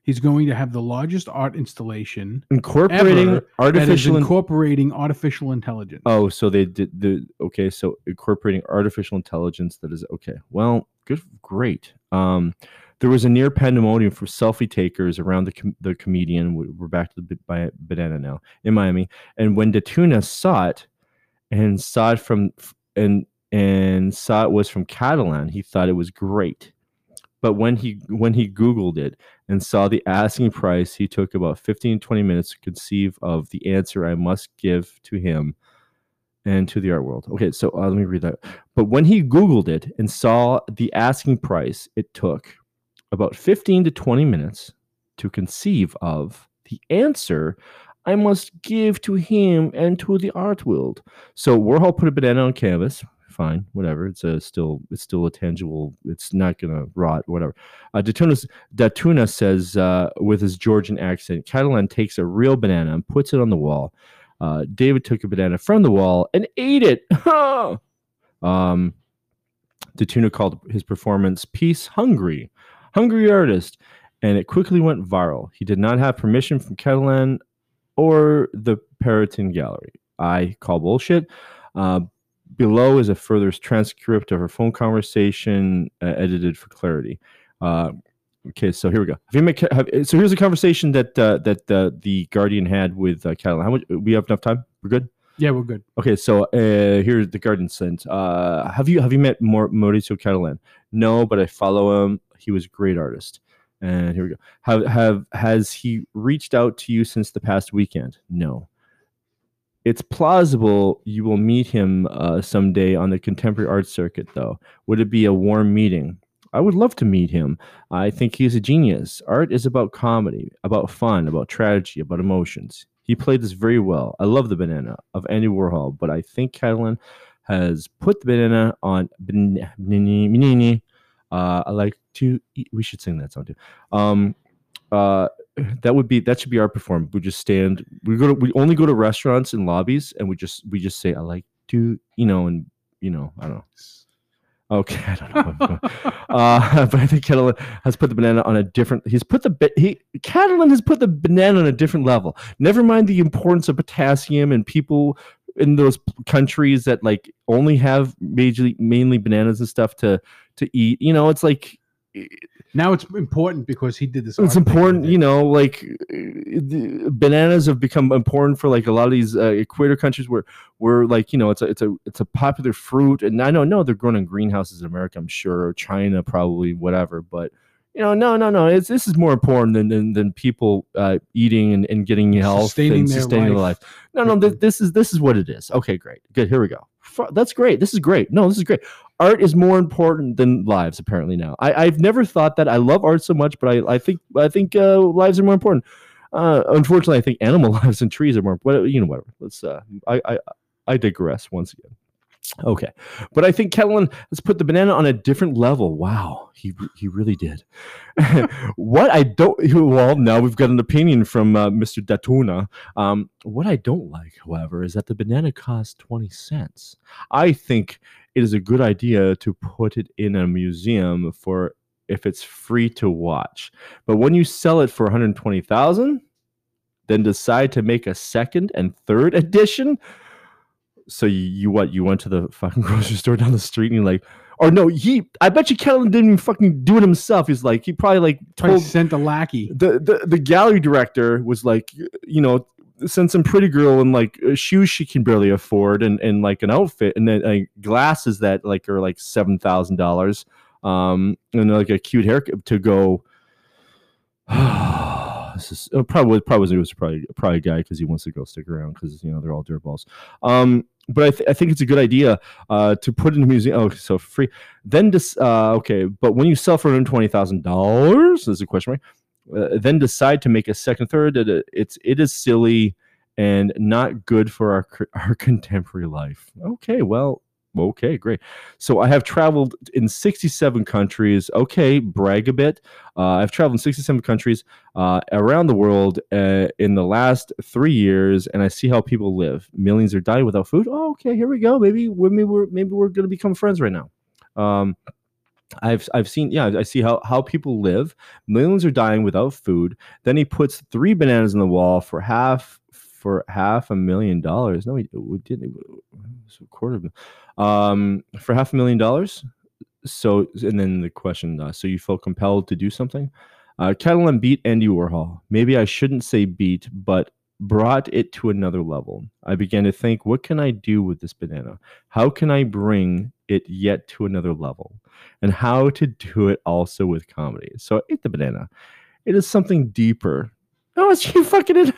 He's 0.04 0.20
going 0.20 0.46
to 0.46 0.54
have 0.54 0.72
the 0.72 0.82
largest 0.82 1.28
art 1.30 1.56
installation 1.56 2.44
incorporating 2.50 3.28
Ever 3.28 3.34
that 3.34 3.42
is 3.42 3.48
artificial 3.58 4.16
in- 4.16 4.22
incorporating 4.22 4.92
artificial 4.92 5.52
intelligence. 5.52 6.02
Oh 6.06 6.28
so 6.28 6.48
they 6.50 6.66
did 6.66 6.90
the 6.98 7.26
okay 7.40 7.70
so 7.70 7.96
incorporating 8.06 8.62
artificial 8.68 9.16
intelligence 9.16 9.78
that 9.78 9.92
is 9.92 10.04
okay 10.12 10.34
well 10.50 10.88
good 11.06 11.20
great. 11.42 11.92
Um 12.12 12.54
there 13.00 13.10
was 13.10 13.24
a 13.24 13.28
near 13.28 13.50
pandemonium 13.50 14.10
for 14.12 14.26
selfie 14.26 14.70
takers 14.70 15.18
around 15.18 15.44
the 15.44 15.52
com- 15.52 15.76
the 15.80 15.94
comedian. 15.94 16.54
We- 16.54 16.68
we're 16.68 16.88
back 16.88 17.14
to 17.14 17.22
the 17.22 17.38
banana 17.80 18.18
now 18.18 18.40
in 18.62 18.74
miami. 18.74 19.08
And 19.38 19.56
when 19.56 19.72
datuna 19.72 20.22
saw 20.22 20.68
it 20.68 20.86
and 21.50 21.80
saw 21.80 22.12
it 22.12 22.20
from 22.20 22.52
and 22.94 23.24
and 23.52 24.14
saw 24.14 24.44
it 24.44 24.50
was 24.52 24.68
from 24.68 24.84
cattelan 24.84 25.48
he 25.50 25.62
thought 25.62 25.88
it 25.88 25.92
was 25.92 26.10
great 26.10 26.72
but 27.44 27.56
when 27.56 27.76
he 27.76 28.00
when 28.08 28.32
he 28.32 28.48
googled 28.48 28.96
it 28.96 29.20
and 29.50 29.62
saw 29.62 29.86
the 29.86 30.02
asking 30.06 30.50
price, 30.50 30.94
he 30.94 31.06
took 31.06 31.34
about 31.34 31.58
15 31.58 32.00
20 32.00 32.22
minutes 32.22 32.48
to 32.52 32.58
conceive 32.60 33.18
of 33.20 33.50
the 33.50 33.66
answer 33.66 34.06
I 34.06 34.14
must 34.14 34.48
give 34.56 34.98
to 35.02 35.16
him 35.16 35.54
and 36.46 36.66
to 36.70 36.80
the 36.80 36.90
art 36.90 37.04
world. 37.04 37.26
Okay, 37.32 37.50
so 37.50 37.68
uh, 37.74 37.86
let 37.86 37.98
me 37.98 38.06
read 38.06 38.22
that. 38.22 38.38
But 38.74 38.84
when 38.84 39.04
he 39.04 39.22
Googled 39.22 39.68
it 39.68 39.92
and 39.98 40.10
saw 40.10 40.60
the 40.72 40.90
asking 40.94 41.36
price, 41.36 41.86
it 41.96 42.14
took 42.14 42.48
about 43.12 43.36
15 43.36 43.84
to 43.84 43.90
20 43.90 44.24
minutes 44.24 44.72
to 45.18 45.28
conceive 45.28 45.94
of 46.00 46.48
the 46.70 46.80
answer 46.88 47.58
I 48.06 48.14
must 48.14 48.52
give 48.62 49.02
to 49.02 49.14
him 49.16 49.70
and 49.74 49.98
to 49.98 50.16
the 50.16 50.30
art 50.30 50.64
world. 50.64 51.02
So 51.34 51.58
Warhol 51.58 51.94
put 51.94 52.08
a 52.08 52.10
banana 52.10 52.46
on 52.46 52.54
canvas. 52.54 53.04
Fine, 53.34 53.66
whatever. 53.72 54.06
It's 54.06 54.22
a 54.22 54.40
still 54.40 54.80
it's 54.92 55.02
still 55.02 55.26
a 55.26 55.30
tangible. 55.30 55.92
It's 56.04 56.32
not 56.32 56.58
gonna 56.58 56.84
rot. 56.94 57.24
Whatever. 57.26 57.52
Uh, 57.92 58.00
Datuna, 58.00 58.46
Datuna 58.76 59.28
says 59.28 59.76
uh, 59.76 60.10
with 60.20 60.40
his 60.40 60.56
Georgian 60.56 61.00
accent, 61.00 61.44
Cattelan 61.44 61.90
takes 61.90 62.16
a 62.16 62.24
real 62.24 62.56
banana 62.56 62.94
and 62.94 63.06
puts 63.08 63.32
it 63.32 63.40
on 63.40 63.50
the 63.50 63.56
wall. 63.56 63.92
Uh, 64.40 64.66
David 64.72 65.04
took 65.04 65.24
a 65.24 65.28
banana 65.28 65.58
from 65.58 65.82
the 65.82 65.90
wall 65.90 66.28
and 66.32 66.46
ate 66.56 66.84
it. 66.84 67.02
um, 68.42 68.94
Datuna 69.98 70.30
called 70.30 70.60
his 70.70 70.84
performance 70.84 71.44
"Peace 71.44 71.88
Hungry," 71.88 72.52
hungry 72.94 73.28
artist, 73.28 73.78
and 74.22 74.38
it 74.38 74.46
quickly 74.46 74.78
went 74.78 75.04
viral. 75.04 75.50
He 75.54 75.64
did 75.64 75.80
not 75.80 75.98
have 75.98 76.16
permission 76.16 76.60
from 76.60 76.76
Cattelan 76.76 77.38
or 77.96 78.48
the 78.54 78.76
Perrotin 79.02 79.52
Gallery. 79.52 79.92
I 80.20 80.56
call 80.60 80.78
bullshit. 80.78 81.26
Uh, 81.74 82.00
below 82.56 82.98
is 82.98 83.08
a 83.08 83.14
further 83.14 83.50
transcript 83.50 84.32
of 84.32 84.40
her 84.40 84.48
phone 84.48 84.72
conversation, 84.72 85.90
uh, 86.02 86.06
edited 86.16 86.56
for 86.56 86.68
clarity. 86.68 87.18
Uh, 87.60 87.92
okay, 88.48 88.72
so 88.72 88.90
here 88.90 89.00
we 89.00 89.06
go. 89.06 89.12
Have 89.12 89.34
you 89.34 89.42
met, 89.42 89.58
have, 89.72 89.88
so 90.06 90.18
here's 90.18 90.32
a 90.32 90.36
conversation 90.36 90.92
that 90.92 91.18
uh, 91.18 91.38
that 91.38 91.70
uh, 91.70 91.90
the 92.00 92.26
Guardian 92.26 92.66
had 92.66 92.96
with 92.96 93.24
uh, 93.26 93.34
Cattelan. 93.34 93.64
How 93.64 93.70
much? 93.70 93.84
We 93.88 94.12
have 94.12 94.26
enough 94.28 94.40
time. 94.40 94.64
We're 94.82 94.90
good. 94.90 95.08
yeah 95.38 95.50
we're 95.50 95.62
good 95.62 95.82
Okay, 95.98 96.14
so 96.14 96.44
uh, 96.44 97.02
here's 97.02 97.28
the 97.28 97.38
Guardian 97.38 97.68
sent. 97.68 98.06
Uh, 98.06 98.70
have 98.70 98.88
you 98.88 99.00
have 99.00 99.12
you 99.12 99.18
met 99.18 99.40
Maur- 99.40 99.70
Mauricio 99.70 100.20
Cattelan? 100.20 100.58
No, 100.92 101.26
but 101.26 101.40
I 101.40 101.46
follow 101.46 102.04
him. 102.04 102.20
He 102.38 102.50
was 102.50 102.66
a 102.66 102.68
great 102.68 102.98
artist. 102.98 103.40
And 103.80 104.14
here 104.14 104.24
we 104.24 104.30
go. 104.30 104.36
Have 104.62 104.86
have 104.86 105.26
has 105.32 105.72
he 105.72 106.06
reached 106.14 106.54
out 106.54 106.78
to 106.78 106.92
you 106.92 107.04
since 107.04 107.30
the 107.32 107.40
past 107.40 107.72
weekend? 107.72 108.18
No. 108.30 108.68
It's 109.84 110.02
plausible 110.02 111.02
you 111.04 111.24
will 111.24 111.36
meet 111.36 111.66
him 111.66 112.06
uh, 112.10 112.40
someday 112.40 112.94
on 112.94 113.10
the 113.10 113.18
contemporary 113.18 113.68
art 113.68 113.86
circuit, 113.86 114.28
though. 114.34 114.58
Would 114.86 115.00
it 115.00 115.10
be 115.10 115.26
a 115.26 115.32
warm 115.32 115.74
meeting? 115.74 116.18
I 116.54 116.60
would 116.60 116.74
love 116.74 116.94
to 116.96 117.04
meet 117.04 117.30
him. 117.30 117.58
I 117.90 118.10
think 118.10 118.36
he's 118.36 118.54
a 118.54 118.60
genius. 118.60 119.20
Art 119.26 119.52
is 119.52 119.66
about 119.66 119.92
comedy, 119.92 120.52
about 120.62 120.90
fun, 120.90 121.28
about 121.28 121.48
tragedy, 121.48 122.00
about 122.00 122.20
emotions. 122.20 122.86
He 123.02 123.14
played 123.14 123.42
this 123.42 123.52
very 123.52 123.80
well. 123.80 124.14
I 124.20 124.24
love 124.24 124.48
the 124.48 124.56
banana 124.56 124.96
of 125.12 125.26
Andy 125.28 125.48
Warhol, 125.48 125.98
but 125.98 126.10
I 126.10 126.22
think 126.22 126.52
Cattelan 126.52 126.98
has 127.42 127.88
put 128.00 128.20
the 128.20 128.26
banana 128.26 128.76
on 128.82 129.10
ban- 129.20 129.70
banana- 129.78 130.32
banana. 130.32 130.80
Uh, 131.30 131.64
I 131.66 131.70
like 131.72 131.98
to. 132.14 132.40
Eat. 132.54 132.68
We 132.72 132.82
should 132.82 133.02
sing 133.02 133.18
that 133.18 133.32
song 133.32 133.44
too. 133.44 133.56
Um, 133.92 134.34
uh, 134.92 135.28
that 135.82 135.94
would 135.94 136.08
be 136.08 136.20
that 136.20 136.40
should 136.40 136.50
be 136.50 136.58
our 136.58 136.68
performance. 136.68 137.12
We 137.12 137.20
just 137.20 137.38
stand. 137.38 137.84
We 138.04 138.16
go 138.16 138.28
to. 138.28 138.34
We 138.34 138.52
only 138.54 138.74
go 138.74 138.86
to 138.86 138.94
restaurants 138.94 139.52
and 139.52 139.66
lobbies, 139.66 140.12
and 140.18 140.28
we 140.28 140.36
just 140.36 140.62
we 140.68 140.80
just 140.80 141.00
say 141.00 141.14
I 141.14 141.20
like 141.20 141.44
to 141.68 141.98
you 142.16 142.26
know 142.26 142.46
and 142.46 142.66
you 143.00 143.10
know 143.10 143.32
I 143.38 143.42
don't 143.44 143.56
know. 143.56 143.64
Okay, 144.70 145.00
I 145.06 145.14
don't 145.14 145.60
know. 145.60 145.78
uh, 146.30 146.86
but 146.86 147.00
I 147.00 147.06
think 147.06 147.24
Cattelan 147.24 147.58
has 147.84 147.96
put 147.96 148.08
the 148.08 148.16
banana 148.16 148.42
on 148.42 148.56
a 148.56 148.62
different. 148.62 149.06
He's 149.06 149.22
put 149.22 149.42
the 149.42 149.72
he 149.76 150.00
Cattelan 150.20 150.70
has 150.70 150.80
put 150.80 151.00
the 151.00 151.08
banana 151.08 151.60
on 151.60 151.66
a 151.66 151.72
different 151.72 152.06
level. 152.06 152.36
Never 152.58 152.82
mind 152.82 153.06
the 153.06 153.20
importance 153.20 153.68
of 153.68 153.76
potassium 153.76 154.50
and 154.52 154.66
people 154.66 155.18
in 155.56 155.76
those 155.76 155.98
countries 156.26 156.84
that 156.84 157.02
like 157.04 157.32
only 157.46 157.76
have 157.76 158.16
majorly 158.20 158.78
mainly 158.80 159.18
bananas 159.18 159.60
and 159.60 159.68
stuff 159.68 159.94
to 159.96 160.20
to 160.56 160.68
eat. 160.76 161.00
You 161.00 161.12
know, 161.12 161.28
it's 161.28 161.42
like 161.42 161.78
now 162.74 162.92
it's 162.92 163.04
important 163.14 163.66
because 163.66 163.96
he 163.96 164.06
did 164.06 164.24
this. 164.24 164.38
it's 164.38 164.56
important 164.56 165.04
you 165.04 165.18
know 165.18 165.44
like 165.46 165.84
uh, 165.84 166.06
the 166.10 167.08
bananas 167.10 167.66
have 167.66 167.80
become 167.80 168.12
important 168.12 168.58
for 168.58 168.68
like 168.68 168.86
a 168.86 168.92
lot 168.92 169.04
of 169.06 169.10
these 169.10 169.36
uh, 169.36 169.46
equator 169.46 169.96
countries 169.96 170.28
where 170.28 170.44
where 170.78 171.06
like 171.06 171.32
you 171.32 171.38
know 171.38 171.50
it's 171.50 171.62
a 171.62 171.66
it's 171.66 171.82
a 171.82 171.94
it's 172.06 172.20
a 172.20 172.24
popular 172.24 172.72
fruit. 172.72 173.22
And 173.22 173.42
i 173.42 173.50
don't 173.50 173.68
know 173.68 173.82
they're 173.82 173.94
grown 173.94 174.16
in 174.16 174.24
greenhouses 174.24 174.80
in 174.80 174.86
america 174.86 175.18
i'm 175.18 175.28
sure 175.28 175.64
or 175.64 175.72
china 175.72 176.22
probably 176.22 176.74
whatever. 176.74 177.22
But 177.22 177.52
you 177.94 178.02
know 178.02 178.12
no 178.14 178.36
no 178.36 178.50
no 178.50 178.66
it's 178.66 178.88
this 178.88 179.06
is 179.06 179.16
more 179.16 179.32
important 179.32 179.74
than 179.74 179.88
than, 179.88 180.12
than 180.12 180.32
people 180.32 180.86
uh, 180.96 181.18
eating 181.32 181.72
and, 181.72 181.86
and 181.90 182.06
getting 182.06 182.32
health 182.32 182.64
Sustaining 182.64 183.00
and 183.00 183.10
sustaining 183.10 183.44
their 183.50 183.54
life. 183.54 183.80
life. 183.82 184.08
No 184.14 184.24
no 184.24 184.40
th- 184.40 184.60
this 184.60 184.80
is 184.80 184.92
this 184.92 185.12
is 185.12 185.20
what 185.20 185.36
it 185.36 185.48
is. 185.48 185.70
Okay 185.70 185.96
great. 185.96 186.20
Good 186.32 186.48
here 186.48 186.60
we 186.60 186.68
go 186.68 186.86
that's 187.32 187.52
great. 187.52 187.80
This 187.80 187.92
is 187.92 188.00
great. 188.00 188.32
No 188.32 188.48
this 188.48 188.58
is 188.58 188.64
great. 188.64 188.80
Art 189.20 189.40
is 189.42 189.54
more 189.54 189.78
important 189.78 190.36
than 190.36 190.64
lives 190.64 190.98
apparently 190.98 191.36
now. 191.36 191.54
I, 191.60 191.72
i've 191.84 192.00
never 192.00 192.24
thought 192.24 192.56
that. 192.56 192.68
I 192.68 192.76
love 192.76 193.04
art 193.04 193.22
so 193.22 193.34
much 193.34 193.58
but 193.58 193.68
i, 193.68 193.94
I 193.94 193.98
think 193.98 194.20
i 194.36 194.48
think 194.48 194.74
uh, 194.76 194.98
lives 194.98 195.38
are 195.38 195.44
more 195.44 195.54
important. 195.54 195.84
Uh, 196.32 196.64
unfortunately 196.68 197.18
i 197.18 197.20
think 197.20 197.38
animal 197.40 197.72
lives 197.84 198.02
and 198.02 198.10
trees 198.10 198.36
are 198.36 198.42
more 198.42 198.58
what 198.62 198.84
you 198.84 199.00
know 199.00 199.06
whatever. 199.06 199.32
Let's 199.40 199.62
uh 199.64 199.80
i 200.08 200.20
i, 200.24 200.38
I 200.86 200.96
digress 200.96 201.50
once 201.52 201.72
again 201.72 201.94
okay 202.62 202.90
but 203.32 203.44
i 203.44 203.50
think 203.50 203.72
Cattelan 203.72 204.12
has 204.30 204.40
put 204.40 204.58
the 204.58 204.64
banana 204.64 204.92
on 204.92 205.06
a 205.06 205.12
different 205.12 205.56
level 205.56 205.96
wow 205.96 206.50
he 206.54 206.72
he 206.94 207.08
really 207.08 207.36
did 207.36 207.64
what 208.76 209.10
i 209.10 209.22
don't 209.22 209.58
well 209.74 210.16
now 210.16 210.40
we've 210.40 210.56
got 210.56 210.70
an 210.70 210.78
opinion 210.78 211.24
from 211.24 211.56
uh, 211.56 211.70
mr 211.70 212.04
datuna 212.04 212.68
um 212.96 213.30
what 213.44 213.66
i 213.66 213.76
don't 213.76 214.10
like 214.10 214.34
however 214.44 214.84
is 214.84 214.92
that 214.92 215.06
the 215.06 215.14
banana 215.14 215.50
costs 215.50 215.94
20 215.94 216.28
cents 216.28 216.96
i 217.30 217.52
think 217.52 217.98
it 218.34 218.42
is 218.42 218.52
a 218.52 218.60
good 218.60 218.80
idea 218.80 219.36
to 219.36 219.54
put 219.54 219.96
it 219.96 220.08
in 220.18 220.36
a 220.36 220.46
museum 220.46 221.32
for 221.32 221.74
if 222.08 222.26
it's 222.26 222.42
free 222.42 222.88
to 222.90 223.10
watch. 223.10 223.72
But 224.06 224.16
when 224.16 224.34
you 224.34 224.44
sell 224.44 224.80
it 224.80 224.90
for 224.90 225.04
120,000, 225.04 226.20
then 227.06 227.22
decide 227.22 227.72
to 227.72 227.82
make 227.82 228.06
a 228.06 228.14
second 228.14 228.72
and 228.74 228.96
third 229.06 229.34
edition. 229.42 229.98
So 231.08 231.26
you, 231.26 231.38
you 231.38 231.70
what? 231.70 231.92
You 231.92 232.04
went 232.04 232.20
to 232.22 232.28
the 232.28 232.48
fucking 232.50 232.82
grocery 232.82 233.16
store 233.16 233.36
down 233.36 233.52
the 233.52 233.58
street 233.58 233.86
and 233.92 233.96
you're 233.96 234.04
like, 234.04 234.24
or 234.58 234.70
no, 234.70 234.88
he. 234.88 235.28
I 235.40 235.48
bet 235.48 235.70
you 235.70 235.76
Kellen 235.76 236.10
didn't 236.10 236.30
even 236.30 236.38
fucking 236.38 236.84
do 236.84 236.96
it 236.96 237.02
himself. 237.02 237.48
He's 237.48 237.64
like, 237.64 237.84
he 237.84 237.92
probably 237.92 238.20
like 238.20 238.38
told 238.56 238.82
sent 238.82 239.12
a 239.12 239.16
lackey. 239.16 239.70
the, 239.74 239.98
the 239.98 240.24
the 240.26 240.38
gallery 240.38 240.80
director 240.80 241.42
was 241.42 241.64
like, 241.64 241.92
you 242.24 242.40
know, 242.40 242.66
send 243.06 243.30
some 243.30 243.42
pretty 243.42 243.68
girl 243.68 244.00
in 244.00 244.12
like 244.12 244.38
uh, 244.46 244.54
shoes 244.54 244.88
she 244.88 245.04
can 245.04 245.24
barely 245.24 245.50
afford 245.50 246.02
and, 246.02 246.20
and 246.20 246.42
like 246.42 246.62
an 246.62 246.70
outfit 246.70 247.12
and 247.16 247.26
then 247.26 247.42
like 247.42 247.70
glasses 247.80 248.38
that 248.38 248.64
like 248.64 248.88
are 248.88 249.00
like 249.00 249.18
seven 249.18 249.58
thousand 249.58 249.96
dollars, 249.96 250.46
um, 250.84 251.36
and 251.52 251.70
like 251.72 251.90
a 251.90 251.98
cute 251.98 252.24
haircut 252.24 252.64
to 252.66 252.78
go. 252.78 253.24
is 255.56 255.88
uh, 255.94 256.02
probably 256.02 256.40
probably 256.40 256.74
it 256.74 256.78
was 256.78 256.92
probably 256.92 257.26
probably 257.36 257.58
a 257.58 257.60
guy 257.60 257.78
because 257.78 257.98
he 257.98 258.04
wants 258.04 258.24
the 258.24 258.32
girl 258.32 258.44
to 258.44 258.50
stick 258.50 258.68
around 258.68 258.94
because 258.94 259.22
you 259.22 259.30
know 259.30 259.40
they're 259.40 259.52
all 259.52 259.64
dirtballs. 259.64 260.06
Um, 260.42 260.84
but 261.08 261.24
I, 261.24 261.30
th- 261.30 261.48
I 261.48 261.52
think 261.52 261.70
it's 261.70 261.82
a 261.82 261.86
good 261.86 261.98
idea 261.98 262.38
uh, 262.70 262.94
to 262.96 263.12
put 263.12 263.34
in 263.34 263.42
a 263.42 263.46
museum. 263.46 263.78
Oh, 263.78 263.88
so 263.90 264.16
free. 264.16 264.48
Then 264.84 265.10
dis- 265.10 265.36
uh, 265.38 265.72
okay, 265.74 266.04
but 266.04 266.32
when 266.32 266.46
you 266.46 266.54
sell 266.54 266.78
for 266.78 266.88
one 266.88 266.94
hundred 266.96 267.10
twenty 267.10 267.28
thousand 267.28 267.62
dollars, 267.62 268.46
there's 268.46 268.60
a 268.62 268.66
question 268.66 268.92
mark 268.92 269.00
uh, 269.56 269.78
then 269.78 269.98
decide 269.98 270.40
to 270.42 270.48
make 270.48 270.68
a 270.68 270.74
second 270.74 271.08
third 271.08 271.36
it- 271.36 271.66
it's 271.72 271.98
it 272.04 272.18
is 272.20 272.34
silly 272.34 272.94
and 273.36 273.72
not 273.76 274.24
good 274.24 274.50
for 274.50 274.72
our 274.72 274.86
our 275.14 275.34
contemporary 275.34 276.06
life 276.06 276.50
okay 276.64 277.02
well 277.02 277.42
okay 277.76 278.16
great. 278.16 278.40
So 278.78 279.00
i 279.00 279.08
have 279.08 279.24
traveled 279.24 279.74
in 279.94 280.08
67 280.08 280.84
countries. 280.84 281.50
Okay 281.54 281.98
brag 281.98 282.48
a 282.48 282.52
bit. 282.52 282.80
Uh, 283.16 283.36
i've 283.36 283.50
traveled 283.50 283.74
in 283.74 283.78
67 283.78 284.20
countries 284.22 284.64
uh, 284.96 285.20
around 285.32 285.66
the 285.66 285.74
world 285.74 286.20
uh, 286.32 286.68
in 286.78 286.94
the 286.94 287.04
last 287.04 287.52
three 287.62 287.92
years 287.92 288.46
and 288.48 288.62
i 288.62 288.68
see 288.68 288.88
how 288.88 289.00
people 289.00 289.36
live. 289.36 289.68
Millions 289.74 290.14
are 290.14 290.20
dying 290.20 290.44
without 290.44 290.68
food. 290.68 290.86
Oh 290.90 291.12
okay 291.12 291.34
here 291.34 291.48
we 291.48 291.58
go. 291.58 291.78
Maybe 291.78 292.08
maybe 292.08 292.44
we're 292.44 292.66
maybe 292.66 292.90
we're 292.90 293.08
going 293.08 293.24
to 293.24 293.28
become 293.28 293.54
friends 293.54 293.80
right 293.80 293.92
now. 293.92 294.10
Um, 294.56 294.96
I've 295.82 296.08
I've 296.14 296.28
seen 296.28 296.50
yeah 296.50 296.66
I 296.66 296.82
see 296.82 297.00
how 297.00 297.20
how 297.24 297.42
people 297.42 297.80
live. 297.80 298.14
Millions 298.46 298.84
are 298.84 298.90
dying 298.90 299.22
without 299.22 299.54
food. 299.54 299.96
Then 300.24 300.36
he 300.36 300.44
puts 300.44 300.82
three 300.90 301.14
bananas 301.14 301.54
on 301.54 301.60
the 301.60 301.66
wall 301.66 302.00
for 302.00 302.20
half 302.20 302.80
for 303.24 303.44
half 303.48 303.90
a 303.90 303.96
million 303.96 304.40
dollars. 304.40 304.86
No, 304.86 304.94
we, 304.94 305.08
we 305.12 305.38
didn't. 305.38 305.74
It 305.74 306.04
was 306.44 306.58
a 306.62 306.66
quarter 306.66 306.96
of 306.96 307.06
um 307.64 308.22
for 308.38 308.54
half 308.54 308.72
a 308.72 308.76
million 308.76 308.98
dollars. 308.98 309.44
So 310.04 310.46
and 310.62 310.78
then 310.78 311.00
the 311.00 311.10
question. 311.10 311.60
Uh, 311.60 311.72
so 311.72 311.88
you 311.88 311.98
felt 311.98 312.22
compelled 312.22 312.68
to 312.68 312.76
do 312.76 312.90
something. 312.90 313.30
Uh, 313.78 313.94
Cattelan 313.98 314.40
beat 314.40 314.60
Andy 314.64 314.88
Warhol. 314.88 315.40
Maybe 315.48 315.76
I 315.76 315.86
shouldn't 315.86 316.22
say 316.22 316.44
beat, 316.44 316.88
but 316.92 317.30
brought 317.60 318.12
it 318.12 318.30
to 318.32 318.50
another 318.50 318.82
level. 318.82 319.24
I 319.44 319.54
began 319.54 319.84
to 319.84 319.92
think, 319.92 320.26
what 320.26 320.42
can 320.42 320.60
I 320.60 320.70
do 320.70 321.02
with 321.02 321.20
this 321.20 321.32
banana? 321.32 321.78
How 322.08 322.28
can 322.28 322.50
I 322.50 322.64
bring 322.64 323.32
it 323.48 323.62
yet 323.68 324.06
to 324.08 324.26
another 324.26 324.52
level? 324.52 324.92
and 325.42 325.52
how 325.52 325.90
to 325.90 326.06
do 326.06 326.48
it 326.48 326.60
also 326.64 327.06
with 327.06 327.26
comedy. 327.26 327.72
So 327.76 327.98
I 327.98 328.00
ate 328.10 328.22
the 328.22 328.28
banana. 328.28 328.68
It 329.24 329.34
is 329.34 329.46
something 329.46 329.88
deeper. 329.88 330.50
Oh, 330.96 331.10
it's 331.12 331.34
you 331.34 331.44
fucking 331.44 331.76
it. 331.76 331.94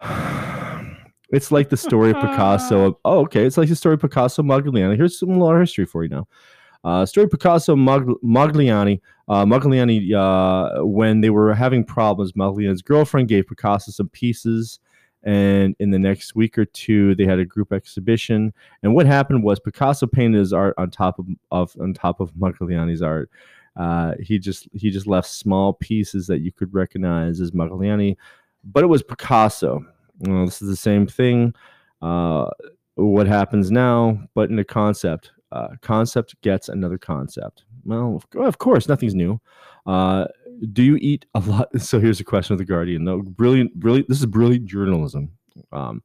It's 1.32 1.52
like 1.52 1.68
the 1.68 1.76
story 1.76 2.10
of 2.10 2.16
Picasso. 2.16 2.98
Oh, 3.04 3.20
okay. 3.20 3.46
It's 3.46 3.56
like 3.56 3.68
the 3.68 3.76
story 3.76 3.94
of 3.94 4.00
Picasso 4.00 4.42
Magliani. 4.42 4.96
Here's 4.96 5.16
some 5.16 5.38
little 5.38 5.60
history 5.60 5.86
for 5.86 6.02
you 6.02 6.08
now. 6.08 6.26
Uh, 6.82 7.06
story 7.06 7.24
of 7.24 7.30
Picasso 7.30 7.76
Mag- 7.76 8.16
Magliani. 8.24 9.00
Uh, 9.28 9.44
Magliani, 9.44 10.12
uh, 10.12 10.84
when 10.84 11.20
they 11.20 11.30
were 11.30 11.54
having 11.54 11.84
problems, 11.84 12.32
Magliani's 12.32 12.82
girlfriend 12.82 13.28
gave 13.28 13.46
Picasso 13.46 13.92
some 13.92 14.08
pieces, 14.08 14.80
and 15.22 15.76
in 15.78 15.90
the 15.90 15.98
next 15.98 16.34
week 16.34 16.58
or 16.58 16.64
two, 16.64 17.14
they 17.14 17.26
had 17.26 17.38
a 17.38 17.44
group 17.44 17.72
exhibition. 17.72 18.52
And 18.82 18.94
what 18.94 19.06
happened 19.06 19.44
was 19.44 19.60
Picasso 19.60 20.06
painted 20.06 20.38
his 20.38 20.52
art 20.52 20.74
on 20.78 20.90
top 20.90 21.18
of, 21.18 21.26
of 21.52 21.76
on 21.80 21.94
top 21.94 22.18
of 22.18 22.32
Magliani's 22.32 23.02
art. 23.02 23.30
Uh, 23.76 24.14
he 24.20 24.38
just 24.38 24.68
he 24.72 24.90
just 24.90 25.06
left 25.06 25.28
small 25.28 25.74
pieces 25.74 26.26
that 26.26 26.40
you 26.40 26.50
could 26.50 26.74
recognize 26.74 27.40
as 27.40 27.52
Magliani, 27.52 28.16
but 28.64 28.84
it 28.84 28.88
was 28.88 29.02
Picasso. 29.02 29.84
Well, 30.20 30.44
this 30.44 30.60
is 30.60 30.68
the 30.68 30.76
same 30.76 31.06
thing. 31.06 31.54
Uh, 32.02 32.48
what 32.94 33.26
happens 33.26 33.70
now, 33.70 34.20
but 34.34 34.50
in 34.50 34.58
a 34.58 34.64
concept. 34.64 35.32
Uh, 35.52 35.68
concept 35.80 36.40
gets 36.42 36.68
another 36.68 36.98
concept. 36.98 37.64
Well, 37.84 38.22
of, 38.36 38.58
course, 38.58 38.88
nothing's 38.88 39.14
new. 39.14 39.40
Uh, 39.86 40.26
do 40.72 40.82
you 40.82 40.96
eat 40.96 41.26
a 41.34 41.40
lot? 41.40 41.68
So 41.80 41.98
here's 41.98 42.20
a 42.20 42.24
question 42.24 42.52
of 42.52 42.58
the 42.58 42.64
Guardian. 42.64 43.04
No, 43.04 43.22
brilliant, 43.22 43.74
brilliant. 43.74 44.08
This 44.08 44.20
is 44.20 44.26
brilliant 44.26 44.66
journalism. 44.66 45.32
Um, 45.72 46.02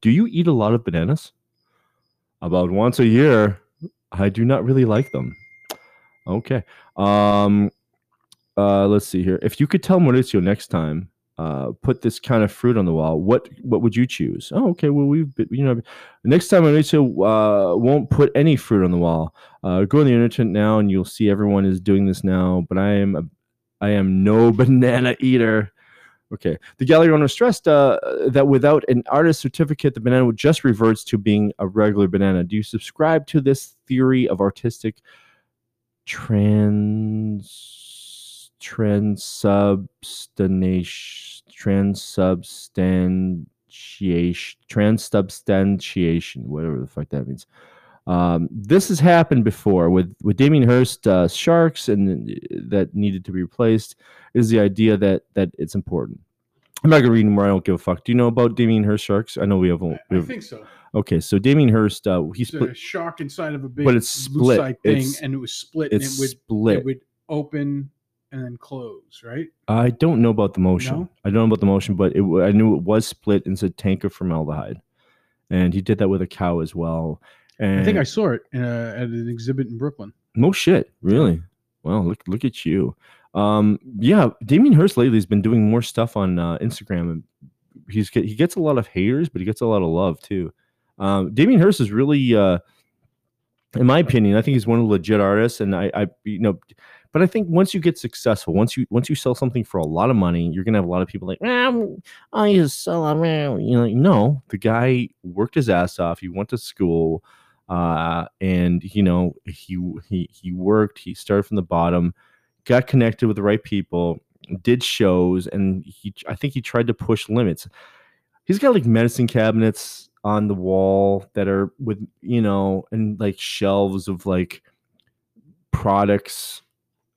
do 0.00 0.10
you 0.10 0.26
eat 0.26 0.46
a 0.46 0.52
lot 0.52 0.74
of 0.74 0.84
bananas? 0.84 1.32
About 2.42 2.70
once 2.70 2.98
a 2.98 3.06
year. 3.06 3.58
I 4.12 4.28
do 4.28 4.44
not 4.44 4.64
really 4.64 4.84
like 4.84 5.10
them. 5.10 5.34
Okay. 6.26 6.62
Um, 6.96 7.70
uh, 8.56 8.86
let's 8.86 9.06
see 9.06 9.22
here. 9.22 9.38
If 9.42 9.58
you 9.58 9.66
could 9.66 9.82
tell 9.82 9.98
Mauricio 9.98 10.42
next 10.42 10.68
time, 10.68 11.08
uh, 11.36 11.72
put 11.82 12.00
this 12.00 12.20
kind 12.20 12.44
of 12.44 12.52
fruit 12.52 12.76
on 12.76 12.84
the 12.84 12.92
wall, 12.92 13.20
what 13.20 13.48
what 13.62 13.82
would 13.82 13.96
you 13.96 14.06
choose? 14.06 14.52
Oh, 14.54 14.70
okay. 14.70 14.90
Well, 14.90 15.06
we've 15.06 15.32
you 15.50 15.64
know, 15.64 15.80
next 16.22 16.48
time 16.48 16.64
I 16.64 16.68
Mauricio 16.68 17.02
uh, 17.02 17.76
won't 17.76 18.08
put 18.10 18.30
any 18.34 18.54
fruit 18.56 18.84
on 18.84 18.92
the 18.92 18.98
wall. 18.98 19.34
Uh, 19.62 19.84
go 19.84 20.00
on 20.00 20.06
the 20.06 20.12
internet 20.12 20.52
now, 20.52 20.78
and 20.78 20.90
you'll 20.90 21.04
see 21.04 21.28
everyone 21.28 21.64
is 21.64 21.80
doing 21.80 22.06
this 22.06 22.22
now. 22.22 22.64
But 22.68 22.78
I 22.78 22.90
am 22.92 23.16
a, 23.16 23.22
I 23.80 23.90
am 23.90 24.22
no 24.22 24.52
banana 24.52 25.16
eater. 25.18 25.72
Okay. 26.32 26.56
The 26.78 26.84
gallery 26.84 27.12
owner 27.12 27.28
stressed 27.28 27.68
uh, 27.68 27.98
that 28.28 28.48
without 28.48 28.84
an 28.88 29.02
artist 29.08 29.40
certificate, 29.40 29.94
the 29.94 30.00
banana 30.00 30.24
would 30.24 30.36
just 30.36 30.64
reverts 30.64 31.04
to 31.04 31.18
being 31.18 31.52
a 31.58 31.66
regular 31.66 32.08
banana. 32.08 32.44
Do 32.44 32.56
you 32.56 32.62
subscribe 32.62 33.26
to 33.28 33.40
this 33.40 33.76
theory 33.86 34.28
of 34.28 34.40
artistic 34.40 34.96
trans 36.06 37.74
transubstantiation 38.60 41.42
transubstantiation 41.50 43.46
transubstantiation 44.68 46.48
whatever 46.48 46.78
the 46.80 46.86
fuck 46.86 47.08
that 47.10 47.26
means 47.26 47.46
um, 48.06 48.48
this 48.50 48.88
has 48.88 49.00
happened 49.00 49.44
before 49.44 49.88
with 49.88 50.14
with 50.22 50.36
Damien 50.36 50.68
Hirst 50.68 51.06
uh, 51.06 51.26
sharks 51.26 51.88
and 51.88 52.28
that 52.68 52.94
needed 52.94 53.24
to 53.24 53.32
be 53.32 53.40
replaced 53.40 53.96
is 54.34 54.50
the 54.50 54.60
idea 54.60 54.98
that 54.98 55.22
that 55.34 55.48
it's 55.58 55.74
important 55.74 56.20
I'm 56.82 56.90
not 56.90 57.00
gonna 57.00 57.12
read 57.14 57.24
more. 57.24 57.44
I 57.44 57.48
don't 57.48 57.64
give 57.64 57.76
a 57.76 57.78
fuck. 57.78 58.04
Do 58.04 58.12
you 58.12 58.16
know 58.16 58.26
about 58.26 58.56
Damien 58.56 58.84
Hirst 58.84 59.06
sharks? 59.06 59.38
I 59.38 59.46
know 59.46 59.56
we 59.56 59.70
have. 59.70 59.80
We 59.80 59.96
I 60.12 60.20
think 60.20 60.42
so. 60.42 60.66
Okay, 60.94 61.18
so 61.18 61.38
Damien 61.38 61.70
Hirst, 61.70 62.06
uh, 62.06 62.22
he 62.34 62.42
It's 62.42 62.52
a 62.52 62.74
shark 62.74 63.22
inside 63.22 63.54
of 63.54 63.64
a 63.64 63.70
big 63.70 63.86
But 63.86 63.96
it's 63.96 64.06
split. 64.10 64.58
thing, 64.82 64.96
It's- 64.98 65.22
and 65.22 65.32
it 65.32 65.38
was 65.38 65.54
split, 65.54 65.94
It's 65.94 66.04
and 66.04 66.12
it 66.14 66.20
would 66.20 66.28
split. 66.28 66.78
it 66.80 66.84
would 66.84 67.00
open 67.30 67.88
and 68.34 68.44
then 68.44 68.56
close, 68.56 69.22
right? 69.24 69.46
I 69.68 69.90
don't 69.90 70.20
know 70.20 70.30
about 70.30 70.54
the 70.54 70.60
motion. 70.60 71.00
No? 71.00 71.08
I 71.24 71.28
don't 71.30 71.34
know 71.34 71.44
about 71.44 71.60
the 71.60 71.66
motion, 71.66 71.94
but 71.94 72.14
it, 72.16 72.22
I 72.22 72.50
knew 72.50 72.74
it 72.74 72.82
was 72.82 73.06
split 73.06 73.46
into 73.46 73.66
a 73.66 73.70
tank 73.70 74.02
of 74.02 74.12
formaldehyde, 74.12 74.80
and 75.50 75.72
he 75.72 75.80
did 75.80 75.98
that 75.98 76.08
with 76.08 76.20
a 76.20 76.26
cow 76.26 76.58
as 76.58 76.74
well. 76.74 77.22
And 77.60 77.80
I 77.80 77.84
think 77.84 77.98
I 77.98 78.02
saw 78.02 78.30
it 78.30 78.42
uh, 78.52 78.58
at 78.58 79.02
an 79.02 79.28
exhibit 79.28 79.68
in 79.68 79.78
Brooklyn. 79.78 80.12
no 80.34 80.50
shit, 80.50 80.92
really. 81.00 81.40
Well, 81.84 82.04
look 82.04 82.22
look 82.26 82.44
at 82.44 82.66
you. 82.66 82.96
Um, 83.34 83.78
yeah, 83.98 84.30
Damien 84.44 84.74
Hirst 84.74 84.96
lately 84.96 85.16
has 85.16 85.26
been 85.26 85.42
doing 85.42 85.70
more 85.70 85.82
stuff 85.82 86.16
on 86.16 86.38
uh, 86.38 86.58
Instagram, 86.58 87.10
and 87.12 87.22
he's 87.88 88.10
get, 88.10 88.24
he 88.24 88.34
gets 88.34 88.56
a 88.56 88.60
lot 88.60 88.78
of 88.78 88.88
haters, 88.88 89.28
but 89.28 89.40
he 89.40 89.44
gets 89.44 89.60
a 89.60 89.66
lot 89.66 89.82
of 89.82 89.88
love 89.88 90.20
too. 90.20 90.52
Um, 90.98 91.32
Damien 91.34 91.60
Hirst 91.60 91.80
is 91.80 91.90
really, 91.90 92.34
uh, 92.34 92.58
in 93.74 93.86
my 93.86 93.98
opinion, 93.98 94.36
I 94.36 94.42
think 94.42 94.54
he's 94.54 94.66
one 94.66 94.78
of 94.78 94.86
the 94.86 94.90
legit 94.90 95.20
artists, 95.20 95.60
and 95.60 95.74
I, 95.74 95.90
I, 95.94 96.06
you 96.24 96.38
know, 96.40 96.58
but 97.14 97.22
I 97.22 97.26
think 97.26 97.46
once 97.48 97.72
you 97.72 97.80
get 97.80 97.96
successful, 97.96 98.54
once 98.54 98.76
you 98.76 98.86
once 98.90 99.08
you 99.08 99.14
sell 99.14 99.36
something 99.36 99.62
for 99.62 99.78
a 99.78 99.86
lot 99.86 100.10
of 100.10 100.16
money, 100.16 100.50
you're 100.52 100.64
gonna 100.64 100.78
have 100.78 100.84
a 100.84 100.90
lot 100.90 101.00
of 101.00 101.06
people 101.06 101.28
like, 101.28 101.38
"Ah, 101.44 101.72
I 102.32 102.52
just 102.54 102.82
sell 102.82 103.04
them. 103.04 103.20
ah," 103.20 103.56
You 103.56 103.72
know, 103.76 103.86
no, 103.86 104.42
the 104.48 104.58
guy 104.58 105.10
worked 105.22 105.54
his 105.54 105.70
ass 105.70 106.00
off. 106.00 106.18
He 106.18 106.28
went 106.28 106.48
to 106.48 106.58
school, 106.58 107.22
uh, 107.68 108.24
and 108.40 108.82
you 108.82 109.04
know, 109.04 109.36
he 109.46 109.78
he 110.08 110.28
he 110.32 110.52
worked. 110.52 110.98
He 110.98 111.14
started 111.14 111.44
from 111.44 111.54
the 111.54 111.62
bottom, 111.62 112.14
got 112.64 112.88
connected 112.88 113.28
with 113.28 113.36
the 113.36 113.44
right 113.44 113.62
people, 113.62 114.18
did 114.62 114.82
shows, 114.82 115.46
and 115.46 115.84
he 115.86 116.12
I 116.28 116.34
think 116.34 116.52
he 116.52 116.60
tried 116.62 116.88
to 116.88 116.94
push 116.94 117.28
limits. 117.28 117.68
He's 118.44 118.58
got 118.58 118.74
like 118.74 118.86
medicine 118.86 119.28
cabinets 119.28 120.10
on 120.24 120.48
the 120.48 120.54
wall 120.54 121.26
that 121.34 121.46
are 121.46 121.72
with 121.78 122.04
you 122.22 122.42
know, 122.42 122.86
and 122.90 123.20
like 123.20 123.38
shelves 123.38 124.08
of 124.08 124.26
like 124.26 124.64
products 125.70 126.63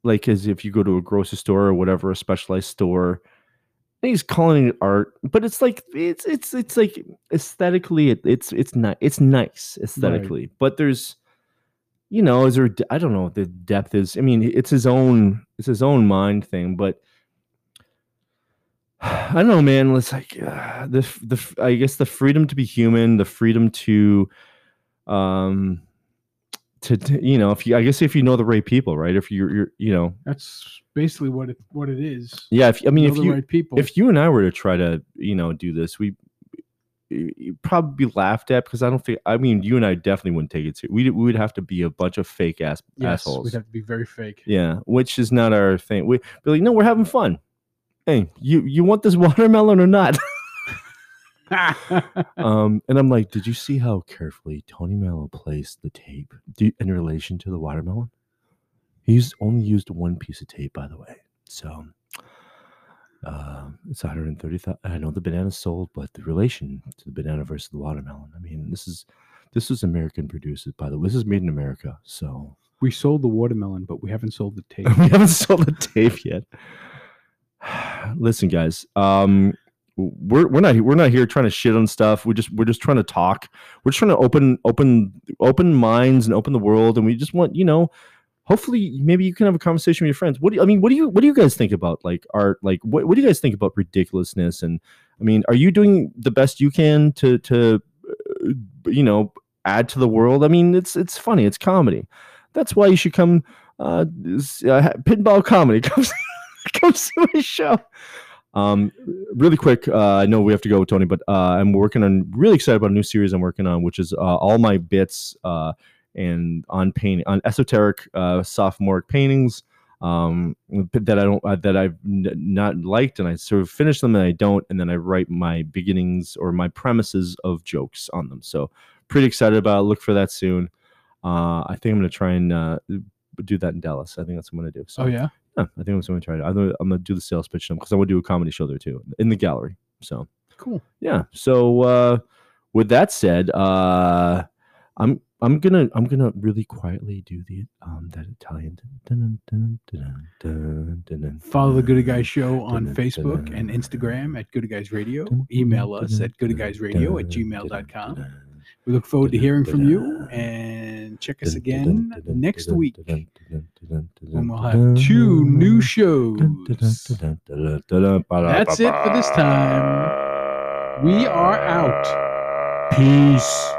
like 0.08 0.28
as 0.28 0.48
if 0.48 0.65
you 0.65 0.72
go 0.72 0.84
to 0.84 0.98
a 0.98 1.02
grocery 1.02 1.38
store 1.38 1.65
or 1.67 1.74
whatever, 1.74 2.10
a 2.10 2.15
specialized 2.15 2.70
store. 2.70 3.22
And 4.02 4.12
he's 4.12 4.24
calling 4.24 4.70
it 4.70 4.78
art, 4.80 5.13
but 5.24 5.43
it's 5.43 5.62
like 5.62 5.84
it's 5.93 6.26
it's 6.26 6.54
it's 6.54 6.78
like 6.78 7.04
aesthetically, 7.34 8.12
it, 8.12 8.22
it's 8.26 8.54
it's 8.54 8.76
not 8.76 8.98
it's 9.02 9.20
nice 9.20 9.78
aesthetically, 9.82 10.52
but 10.60 10.78
there's 10.78 11.15
you 12.10 12.22
know, 12.22 12.46
is 12.46 12.56
there 12.56 12.70
I 12.89 12.98
don't 12.98 13.13
know 13.13 13.24
what 13.24 13.36
the 13.36 13.46
depth 13.46 13.93
is. 13.96 14.15
I 14.17 14.22
mean, 14.22 14.43
it's 14.43 14.70
his 14.70 14.86
own 14.86 15.46
it's 15.58 15.67
his 15.67 15.84
own 15.84 16.08
mind 16.08 16.48
thing, 16.48 16.76
but 16.76 17.02
I 19.02 19.34
don't 19.34 19.48
know, 19.48 19.62
man. 19.62 19.96
It's 19.96 20.13
like 20.13 20.41
uh, 20.41 20.88
the 20.88 21.02
the 21.24 21.56
I 21.62 21.76
guess 21.76 21.96
the 21.96 22.06
freedom 22.06 22.48
to 22.48 22.56
be 22.56 22.65
human, 22.65 23.17
the 23.17 23.26
freedom 23.26 23.72
to 23.72 24.30
um 25.08 25.82
to, 26.82 26.98
to 26.98 27.26
you 27.26 27.38
know 27.38 27.52
if 27.52 27.66
you 27.66 27.76
i 27.76 27.82
guess 27.82 28.02
if 28.02 28.16
you 28.16 28.24
know 28.24 28.36
the 28.36 28.46
right 28.46 28.66
people 28.66 28.98
right 28.98 29.16
if 29.16 29.32
you're 29.32 29.54
you're 29.54 29.72
you 29.78 29.92
know 29.94 30.13
That's 30.26 30.82
basically 30.94 31.30
what 31.30 31.50
it 31.50 31.58
what 31.70 31.90
it 31.90 32.00
is. 32.00 32.48
yeah 32.52 32.70
if 32.70 32.86
i 32.86 32.90
mean 32.90 33.06
if 33.06 33.18
you 33.18 33.34
right 33.34 33.48
people. 33.48 33.80
if 33.80 33.98
you 33.98 34.10
and 34.10 34.18
i 34.20 34.30
were 34.30 34.44
to 34.44 34.52
try 34.52 34.78
to 34.78 35.02
you 35.16 35.36
know 35.36 35.54
do 35.54 35.74
this 35.74 36.00
we 36.00 36.16
you'd 37.10 37.62
probably 37.62 38.06
be 38.06 38.12
laughed 38.16 38.52
at 38.52 38.66
because 38.66 38.84
i 38.84 38.90
don't 38.90 39.04
think 39.06 39.20
i 39.26 39.38
mean 39.38 39.63
you 39.63 39.76
and 39.78 39.86
i 39.86 39.96
definitely 39.96 40.32
wouldn't 40.32 40.52
take 40.52 40.66
it 40.66 40.76
to 40.76 40.88
we 40.92 41.10
we 41.10 41.24
would 41.24 41.36
have 41.36 41.54
to 41.54 41.62
be 41.62 41.82
a 41.82 41.90
bunch 41.90 42.18
of 42.18 42.28
fake 42.28 42.60
ass 42.60 42.82
yes, 42.98 43.22
assholes 43.22 43.46
we'd 43.46 43.54
have 43.54 43.66
to 43.66 43.72
be 43.72 43.82
very 43.82 44.06
fake. 44.06 44.44
yeah 44.46 44.80
which 44.86 45.18
is 45.18 45.32
not 45.32 45.54
our 45.54 45.78
thing 45.78 46.06
we 46.06 46.18
be 46.18 46.52
like 46.52 46.62
no 46.62 46.72
we're 46.72 46.84
having 46.84 47.06
fun 47.06 47.40
hey 48.06 48.30
you 48.42 48.62
you 48.62 48.84
want 48.84 49.04
this 49.04 49.16
watermelon 49.18 49.80
or 49.80 49.88
not 49.88 50.18
um, 52.38 52.82
and 52.88 52.98
I'm 52.98 53.10
like, 53.10 53.32
did 53.32 53.48
you 53.48 53.54
see 53.54 53.78
how 53.78 54.02
carefully 54.08 54.64
Tony 54.68 54.96
Mello 54.96 55.30
placed 55.32 55.82
the 55.82 55.90
tape 55.90 56.34
in 56.60 56.92
relation 56.92 57.38
to 57.40 57.50
the 57.50 57.60
watermelon? 57.60 58.10
He 59.04 59.14
used, 59.14 59.36
only 59.40 59.64
used 59.64 59.90
one 59.90 60.18
piece 60.18 60.42
of 60.42 60.48
tape, 60.48 60.74
by 60.74 60.88
the 60.88 60.98
way. 60.98 61.16
So 61.46 61.86
uh, 63.26 63.70
it's 63.90 64.04
130. 64.04 64.60
I 64.84 64.98
know 64.98 65.12
the 65.12 65.22
banana 65.22 65.52
sold, 65.52 65.90
but 65.94 66.12
the 66.14 66.24
relation 66.24 66.82
to 66.98 67.06
the 67.06 67.12
banana 67.12 67.44
versus 67.44 67.70
the 67.70 67.78
watermelon. 67.78 68.32
I 68.36 68.40
mean, 68.40 68.70
this 68.70 68.88
is 68.88 69.06
this 69.54 69.72
is 69.72 69.84
American 69.84 70.28
produced, 70.28 70.68
by 70.78 70.90
the 70.90 70.98
way. 70.98 71.08
This 71.08 71.16
is 71.16 71.26
made 71.26 71.42
in 71.42 71.50
America, 71.50 71.98
so 72.04 72.56
we 72.82 72.92
sold 72.92 73.22
the 73.22 73.28
watermelon, 73.28 73.86
but 73.86 74.04
we 74.04 74.12
haven't 74.12 74.34
sold 74.34 74.56
the 74.56 74.64
tape. 74.70 74.86
we 74.98 75.10
haven't 75.10 75.30
sold 75.30 75.66
the 75.66 75.72
tape 75.72 76.24
yet. 76.26 76.44
Listen, 78.18 78.50
guys, 78.50 78.86
um, 78.96 79.54
we're 79.98 80.48
we're 80.48 80.62
not 80.62 80.76
we're 80.80 80.96
not 80.96 81.10
here 81.10 81.26
trying 81.26 81.46
to 81.46 81.52
shit 81.52 81.76
on 81.76 81.88
stuff. 81.88 82.26
We 82.26 82.34
just 82.34 82.52
we're 82.52 82.66
just 82.66 82.82
trying 82.82 82.98
to 82.98 83.04
talk. 83.04 83.50
We're 83.84 83.92
just 83.92 84.00
trying 84.00 84.10
to 84.10 84.18
open 84.18 84.60
open 84.64 85.12
open 85.40 85.74
minds 85.74 86.28
and 86.28 86.36
open 86.36 86.54
the 86.54 86.60
world, 86.60 86.98
and 86.98 87.06
we 87.06 87.16
just 87.16 87.34
want 87.34 87.56
you 87.56 87.66
know. 87.66 87.90
Hopefully, 88.44 88.98
maybe 89.04 89.26
you 89.26 89.34
can 89.34 89.46
have 89.46 89.56
a 89.56 89.60
conversation 89.60 90.06
with 90.06 90.10
your 90.10 90.18
friends. 90.18 90.40
What 90.40 90.52
do 90.52 90.56
you, 90.56 90.62
I 90.62 90.66
mean? 90.66 90.80
What 90.80 90.90
do 90.90 90.96
you 90.96 91.10
what 91.10 91.20
do 91.20 91.28
you 91.28 91.34
guys 91.34 91.56
think 91.56 91.74
about 91.74 92.06
like 92.06 92.26
art? 92.34 92.60
Like, 92.62 92.80
what, 92.82 93.06
what 93.06 93.16
do 93.16 93.22
you 93.22 93.28
guys 93.28 93.42
think 93.42 93.54
about 93.54 93.74
ridiculousness? 93.76 94.64
And 94.64 94.80
I 95.20 95.24
mean, 95.26 95.44
are 95.50 95.54
you 95.54 95.70
doing 95.70 96.14
the 96.16 96.32
best 96.32 96.62
you 96.62 96.72
can 96.72 97.12
to 97.14 97.40
to 97.40 97.82
uh, 98.10 98.50
you 98.86 99.04
know 99.04 99.34
add 99.66 99.90
to 99.90 100.00
the 100.00 100.08
world? 100.08 100.46
I 100.46 100.48
mean, 100.48 100.76
it's 100.76 100.96
it's 100.96 101.18
funny, 101.18 101.44
it's 101.44 101.58
comedy. 101.58 102.08
That's 102.54 102.76
why 102.76 102.88
you 102.88 102.96
should 102.96 103.14
come. 103.14 103.44
Uh, 103.80 104.06
uh 104.06 104.94
pinball 105.04 105.44
comedy 105.44 105.82
comes 105.82 106.14
comes 106.74 107.08
to 107.08 107.28
my 107.34 107.42
show. 107.42 107.78
Um, 108.58 108.91
really 109.36 109.56
quick, 109.56 109.88
uh, 109.88 110.15
I 110.15 110.26
know 110.26 110.41
we 110.41 110.52
have 110.52 110.62
to 110.62 110.70
go, 110.70 110.80
with 110.80 110.89
Tony, 110.89 111.06
but 111.06 111.22
uh, 111.28 111.32
I'm 111.60 111.74
working 111.74 112.02
on 112.02 112.26
really 112.32 112.56
excited 112.56 112.78
about 112.78 112.89
a 112.89 112.93
new 112.93 113.04
series 113.04 113.32
I'm 113.32 113.39
working 113.39 113.67
on, 113.67 113.84
which 113.84 114.00
is 114.00 114.13
uh, 114.13 114.38
all 114.38 114.58
my 114.58 114.80
bits 114.80 115.38
uh, 115.43 115.74
and 116.15 116.65
on 116.67 116.91
painting 116.91 117.24
on 117.28 117.39
esoteric 117.46 118.10
uh, 118.15 118.41
sophomoric 118.41 119.08
paintings 119.08 119.62
um, 120.02 120.56
that 120.70 121.20
I 121.20 121.24
don't 121.24 121.46
uh, 121.46 121.56
that 121.58 121.78
I've 121.78 121.98
n- 122.04 122.34
not 122.36 122.78
liked, 122.78 123.20
and 123.20 123.28
I 123.28 123.36
sort 123.36 123.62
of 123.62 123.70
finish 123.70 124.02
them 124.02 124.15
and 124.15 124.24
I 124.24 124.32
don't, 124.32 124.65
and 124.72 124.80
then 124.80 124.89
I 124.89 124.96
write 124.96 125.30
my 125.30 125.62
beginnings 125.62 126.36
or 126.36 126.52
my 126.52 126.67
premises 126.70 127.36
of 127.43 127.63
jokes 127.63 128.10
on 128.12 128.28
them. 128.28 128.41
So 128.41 128.72
pretty 129.08 129.28
excited 129.28 129.60
about. 129.60 129.82
it. 129.82 129.84
Look 129.84 130.02
for 130.02 130.15
that 130.15 130.32
soon. 130.32 130.70
I 131.24 131.76
think 131.80 131.93
I'm 131.93 132.00
gonna 132.00 132.10
try 132.10 132.32
and 132.32 132.80
do 133.46 133.58
that 133.60 133.76
in 133.76 133.82
Dallas. 133.82 134.17
I 134.17 134.24
think 134.24 134.36
that's 134.36 134.52
what 134.52 134.62
I'm 134.62 134.65
gonna 134.65 134.72
do. 134.72 134.86
So 134.88 135.04
oh 135.04 135.06
yeah, 135.08 135.28
yeah, 135.58 135.63
I 135.63 135.84
think 135.84 135.89
I'm 135.89 136.02
going 136.02 136.20
to 136.22 136.26
try 136.26 136.36
it. 136.36 136.41
I'm 136.41 136.76
gonna, 136.80 136.98
do 137.00 137.15
the 137.15 137.22
sales 137.22 137.48
pitch 137.48 137.67
them 137.67 137.78
because 137.78 137.91
I 137.91 137.96
want 137.96 138.10
to 138.10 138.13
do 138.13 138.20
a 138.20 138.24
comedy 138.24 138.52
show 138.52 138.67
there 138.67 138.78
too 138.78 139.04
in 139.20 139.30
the 139.30 139.36
gallery. 139.36 139.76
So 140.02 140.28
cool. 140.58 140.82
yeah. 141.00 141.24
So 141.32 141.82
uh, 141.82 142.17
with 142.74 142.89
that 142.89 143.12
said, 143.12 143.50
uh, 143.52 144.43
I'm 144.98 145.22
I'm 145.41 145.60
gonna 145.60 145.88
I'm 145.93 146.06
gonna 146.06 146.32
really 146.36 146.63
quietly 146.63 147.22
do 147.28 147.43
the 147.48 147.65
um 147.84 148.10
that 148.15 148.26
Italian. 148.28 148.80
dun- 149.06 149.39
dun- 149.50 149.80
dun- 149.91 151.39
Follow 151.39 151.74
the 151.74 151.84
Gooder 151.84 152.02
Guys 152.02 152.28
Show 152.28 152.62
on 152.63 152.93
Facebook 152.96 153.56
and 153.56 153.70
Instagram 153.70 154.38
at 154.38 154.52
Gooder 154.52 154.67
Guys 154.67 154.91
Radio. 154.91 155.26
Email 155.52 155.93
us 155.93 156.20
at 156.22 156.36
gooderguysradio 156.38 157.20
at 157.20 157.28
gmail.com. 157.28 158.26
We 158.88 158.93
look 158.93 159.06
forward 159.06 159.34
to 159.34 159.38
hearing 159.38 159.65
from 159.65 159.84
you 159.88 160.26
and 160.32 161.19
check 161.19 161.43
us 161.43 161.56
again 161.56 162.13
next 162.26 162.71
week 162.71 162.95
when 163.06 163.28
we'll 164.47 164.58
have 164.60 164.95
two 164.95 165.43
new 165.43 165.82
shows. 165.82 166.39
That's 166.69 167.10
it 168.80 168.93
for 169.04 169.10
this 169.13 169.30
time. 169.32 171.06
We 171.06 171.28
are 171.28 171.60
out. 171.60 172.93
Peace. 172.95 173.77